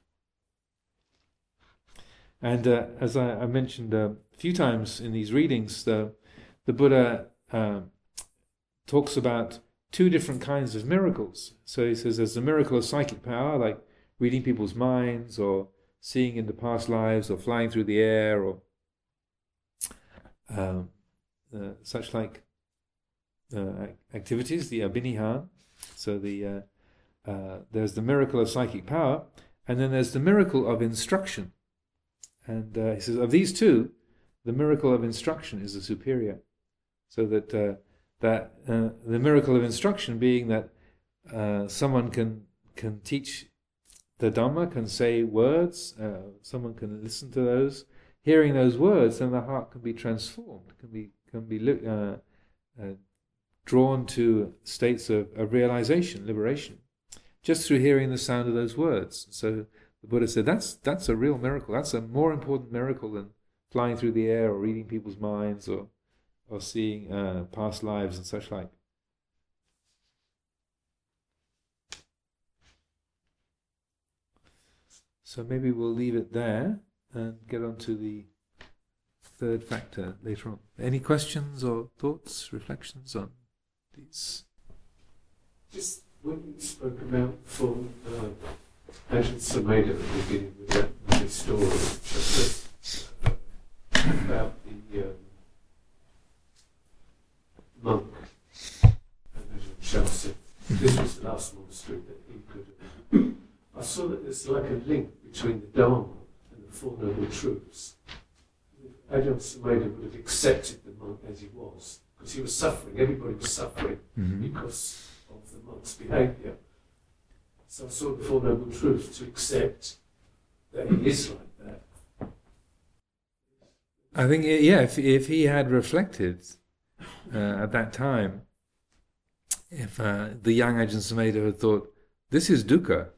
[2.42, 6.12] And uh, as I, I mentioned uh, a few times in these readings, the,
[6.66, 7.82] the Buddha uh,
[8.88, 9.60] talks about
[9.92, 11.54] two different kinds of miracles.
[11.64, 13.80] So he says there's the miracle of psychic power, like
[14.20, 15.70] reading people's minds, or
[16.02, 18.58] seeing into past lives, or flying through the air, or
[20.50, 20.90] um,
[21.56, 22.44] uh, such like
[23.56, 25.48] uh, activities, the abhinihan.
[25.96, 29.24] So the uh, uh, there's the miracle of psychic power,
[29.68, 31.54] and then there's the miracle of instruction.
[32.48, 33.92] And uh, he says of these two,
[34.44, 36.42] the miracle of instruction is the superior.
[37.10, 37.76] So that uh,
[38.22, 40.70] that uh, the miracle of instruction being that
[41.34, 42.44] uh, someone can
[42.76, 43.48] can teach
[44.18, 47.86] the Dhamma, can say words, uh, someone can listen to those,
[48.22, 52.16] hearing those words, then the heart can be transformed, can be can be uh,
[52.82, 52.94] uh,
[53.66, 56.80] drawn to states of, of realization, liberation,
[57.42, 59.28] just through hearing the sound of those words.
[59.32, 59.66] So
[60.02, 61.74] the Buddha said that's that's a real miracle.
[61.74, 63.32] That's a more important miracle than
[63.72, 65.88] flying through the air or reading people's minds or
[66.50, 68.70] or seeing uh, past lives and such like.
[75.24, 76.80] So maybe we'll leave it there
[77.14, 78.26] and get on to the
[79.38, 80.60] third factor later on.
[80.80, 83.32] Any questions or thoughts, reflections on
[83.94, 84.46] these?
[85.74, 87.76] Just when you spoke about for
[88.08, 88.30] uh,
[89.14, 91.68] Ajahn Sumedho at the beginning with that story
[93.26, 95.25] uh, about the um,
[97.86, 98.04] monk
[98.84, 98.94] and
[99.56, 100.34] Ajahn Chelsea.
[100.68, 103.34] This was the last monastery that he could have.
[103.78, 106.08] I saw that there's like a link between the Dharma
[106.52, 107.96] and the Four Noble Truths.
[109.14, 113.36] Ajahn Sumedho would have accepted the monk as he was, because he was suffering, everybody
[113.36, 114.42] was suffering mm-hmm.
[114.48, 116.56] because of the monk's behaviour.
[117.68, 119.98] So I saw the Four Noble Truths to accept
[120.74, 121.82] that he is like that.
[124.16, 126.40] I think, yeah, if, if he had reflected
[127.34, 128.42] uh, at that time
[129.72, 131.92] if uh, the young Ajahn Sumedho had thought,
[132.30, 133.10] this is dukkha,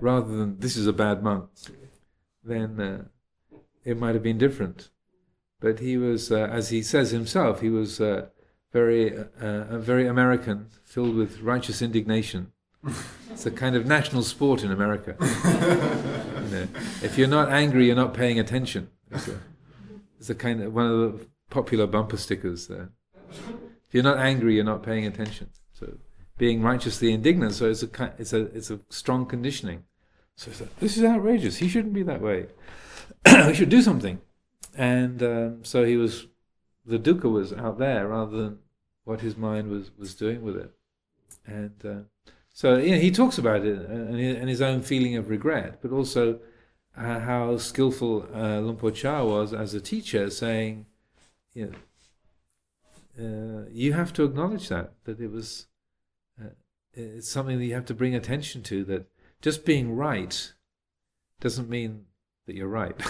[0.00, 1.48] rather than this is a bad monk,
[2.42, 4.90] then uh, it might have been different.
[5.60, 8.26] But he was, uh, as he says himself, he was uh,
[8.72, 12.52] very, uh, very American, filled with righteous indignation.
[13.30, 15.16] It's a kind of national sport in America.
[15.20, 16.68] you know,
[17.02, 18.90] if you're not angry, you're not paying attention.
[19.10, 19.40] It's a,
[20.20, 22.90] it's a kind of one of the popular bumper stickers there.
[23.30, 25.50] If you're not angry, you're not paying attention.
[25.72, 25.98] So
[26.36, 29.84] being righteously indignant, so it's a it's a it's a strong conditioning.
[30.36, 31.58] So like, this is outrageous.
[31.58, 32.46] He shouldn't be that way.
[33.46, 34.20] we should do something.
[34.76, 36.26] And um, so he was,
[36.84, 38.58] the dukkha was out there rather than
[39.04, 40.72] what his mind was was doing with it.
[41.46, 45.78] And uh, so you know, he talks about it and his own feeling of regret,
[45.82, 46.40] but also
[46.96, 50.86] uh, how skillful uh, Luang Por Chah was as a teacher, saying,
[51.52, 51.72] you know,
[53.18, 55.66] uh, you have to acknowledge that that it was
[56.40, 56.48] uh,
[56.92, 58.84] it's something that you have to bring attention to.
[58.84, 59.06] That
[59.40, 60.52] just being right
[61.40, 62.06] doesn't mean
[62.46, 63.00] that you're right,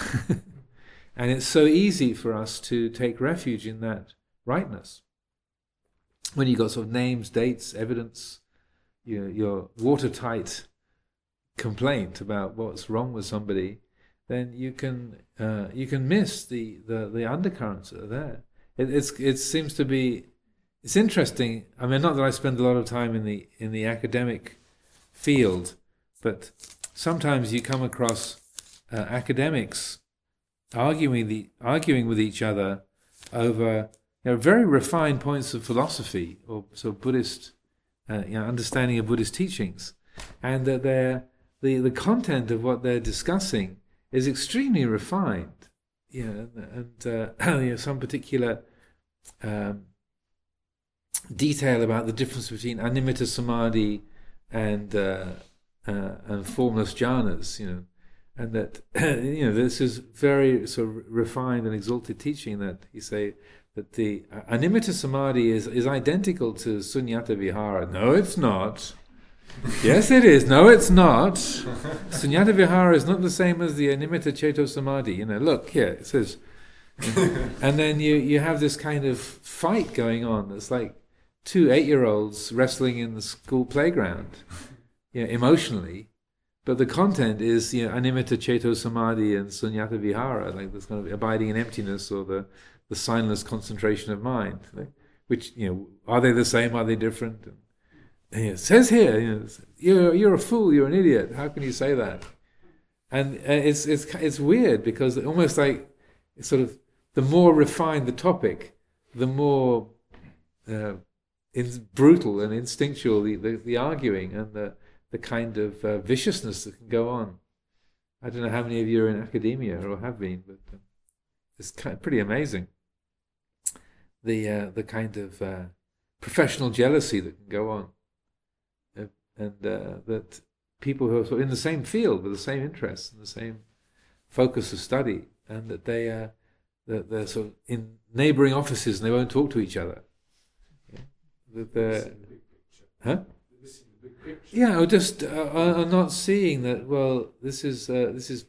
[1.16, 5.02] and it's so easy for us to take refuge in that rightness
[6.34, 8.40] when you've got sort of names, dates, evidence,
[9.04, 10.66] you know, your watertight
[11.56, 13.78] complaint about what's wrong with somebody,
[14.28, 18.43] then you can uh, you can miss the, the, the undercurrents that are there.
[18.76, 20.26] It, it's it seems to be
[20.82, 21.64] it's interesting.
[21.78, 24.58] I mean, not that I spend a lot of time in the in the academic
[25.12, 25.74] field,
[26.20, 26.50] but
[26.92, 28.40] sometimes you come across
[28.92, 29.98] uh, academics
[30.74, 32.82] arguing the arguing with each other
[33.32, 33.88] over
[34.24, 37.52] you know, very refined points of philosophy or sort of Buddhist
[38.08, 39.94] uh, you know, understanding of Buddhist teachings,
[40.42, 41.24] and that they're
[41.62, 43.78] the, the content of what they're discussing
[44.12, 45.68] is extremely refined.
[46.14, 47.28] Know, and uh,
[47.60, 48.62] you know, some particular
[49.42, 49.86] um,
[51.34, 54.02] detail about the difference between animita samadhi
[54.50, 55.26] and uh,
[55.86, 57.84] uh, and formless jhanas, you know,
[58.36, 58.82] and that
[59.24, 63.34] you know this is very sort of refined and exalted teaching that you say
[63.74, 67.86] that the uh, animita samadhi is, is identical to sunyata vihara.
[67.86, 68.94] No, it's not
[69.82, 70.46] yes, it is.
[70.48, 71.34] No, it's not.
[71.34, 75.14] Sunyata Vihara is not the same as the Animita Cheto Samadhi.
[75.14, 76.38] You know, look here, it says.
[77.60, 80.52] and then you, you have this kind of fight going on.
[80.52, 80.94] It's like
[81.44, 84.30] two eight year olds wrestling in the school playground,
[85.12, 86.08] you know, emotionally.
[86.64, 91.06] But the content is, you know, Animita Cheto Samadhi and Sunyata Vihara, like this kind
[91.06, 92.46] of abiding in emptiness or the,
[92.88, 94.60] the signless concentration of mind.
[95.26, 96.74] Which, you know, are they the same?
[96.74, 97.46] Are they different?
[98.34, 101.32] It says here, you know, you're, you're a fool, you're an idiot.
[101.36, 102.24] How can you say that?
[103.10, 105.88] And uh, it's, it's, it's weird because almost like
[106.40, 106.76] sort of
[107.14, 108.76] the more refined the topic,
[109.14, 109.90] the more
[110.68, 110.94] uh,
[111.94, 114.74] brutal and instinctual the, the, the, arguing and the,
[115.12, 117.38] the kind of uh, viciousness that can go on.
[118.20, 120.78] I don't know how many of you are in academia or have been, but uh,
[121.56, 122.66] it's kind of pretty amazing.
[124.24, 125.62] The, uh, the kind of uh,
[126.20, 127.88] professional jealousy that can go on
[129.36, 130.40] and uh, that
[130.80, 133.26] people who are sort of in the same field with the same interests and the
[133.26, 133.60] same
[134.28, 136.28] focus of study, and that they uh,
[136.86, 140.02] that they're sort of in neighbouring offices and they won't talk to each other.
[140.92, 141.00] Yeah.
[141.54, 142.12] That they're,
[143.02, 143.20] huh?
[144.50, 146.86] Yeah, or just uh, are not seeing that.
[146.86, 148.46] Well, this is uh, this is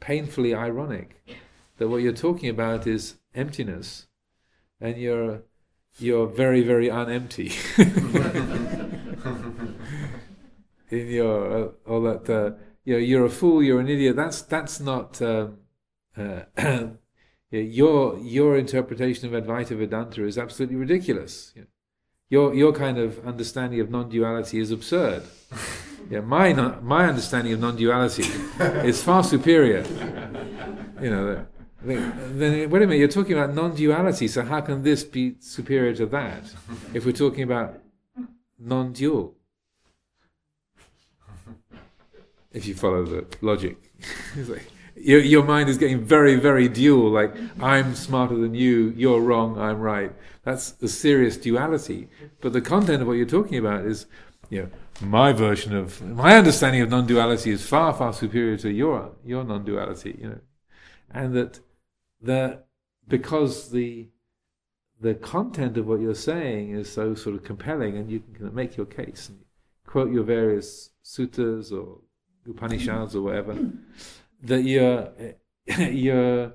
[0.00, 1.22] painfully ironic
[1.78, 4.06] that what you're talking about is emptiness,
[4.80, 5.42] and you're
[5.98, 7.52] you're very very unempty.
[10.90, 14.16] in your uh, all that uh, you know you're a fool, you're an idiot.
[14.16, 15.58] That's that's not um,
[16.16, 16.42] uh,
[17.50, 21.52] your your interpretation of Advaita Vedanta is absolutely ridiculous.
[21.54, 21.68] You know,
[22.28, 25.22] your your kind of understanding of non-duality is absurd.
[26.08, 28.24] Yeah, my my understanding of non-duality
[28.84, 29.84] is far superior.
[31.00, 31.46] You know.
[31.82, 34.26] Then wait a minute, you're talking about non-duality.
[34.28, 36.42] So how can this be superior to that?
[36.92, 37.80] If we're talking about
[38.58, 39.34] non-dual,
[42.52, 43.76] if you follow the logic.
[44.36, 49.20] like, your, your mind is getting very, very dual, like, I'm smarter than you, you're
[49.20, 50.12] wrong, I'm right.
[50.44, 52.08] That's a serious duality.
[52.40, 54.06] But the content of what you're talking about is,
[54.48, 54.68] you know,
[55.00, 59.44] my version of, my understanding of non duality is far, far superior to your, your
[59.44, 60.40] non duality, you know.
[61.10, 61.60] And that,
[62.22, 62.66] that
[63.08, 64.08] because the,
[65.00, 68.76] the content of what you're saying is so sort of compelling and you can make
[68.76, 69.40] your case and
[69.86, 72.00] quote your various suttas or
[72.50, 73.56] Upanishads or whatever,
[74.42, 75.10] that you're
[75.78, 76.52] you're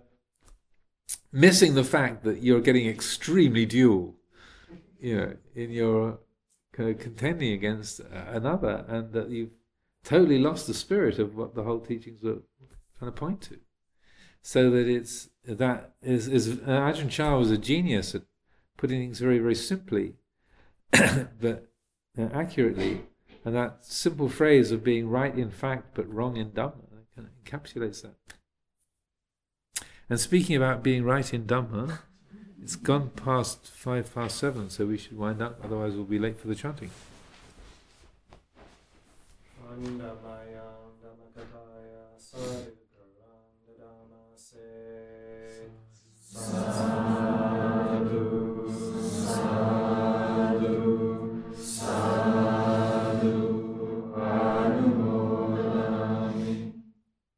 [1.32, 4.16] missing the fact that you're getting extremely dual,
[5.00, 6.20] you know, in your
[6.74, 9.52] kind of contending against another, and that you've
[10.04, 12.40] totally lost the spirit of what the whole teachings were
[12.98, 13.60] trying to point to.
[14.42, 18.24] So that it's that is is Ajahn Chah was a genius at
[18.78, 20.14] putting things very very simply,
[20.92, 21.68] but
[22.18, 23.02] accurately,
[23.46, 26.86] and that simple phrase of being right in fact but wrong in Dhamma
[27.16, 28.16] kind of encapsulates that.
[30.10, 32.00] And speaking about being right in Dhamma,
[32.62, 36.40] it's gone past five past seven, so we should wind up, otherwise, we'll be late
[36.40, 36.90] for the chanting.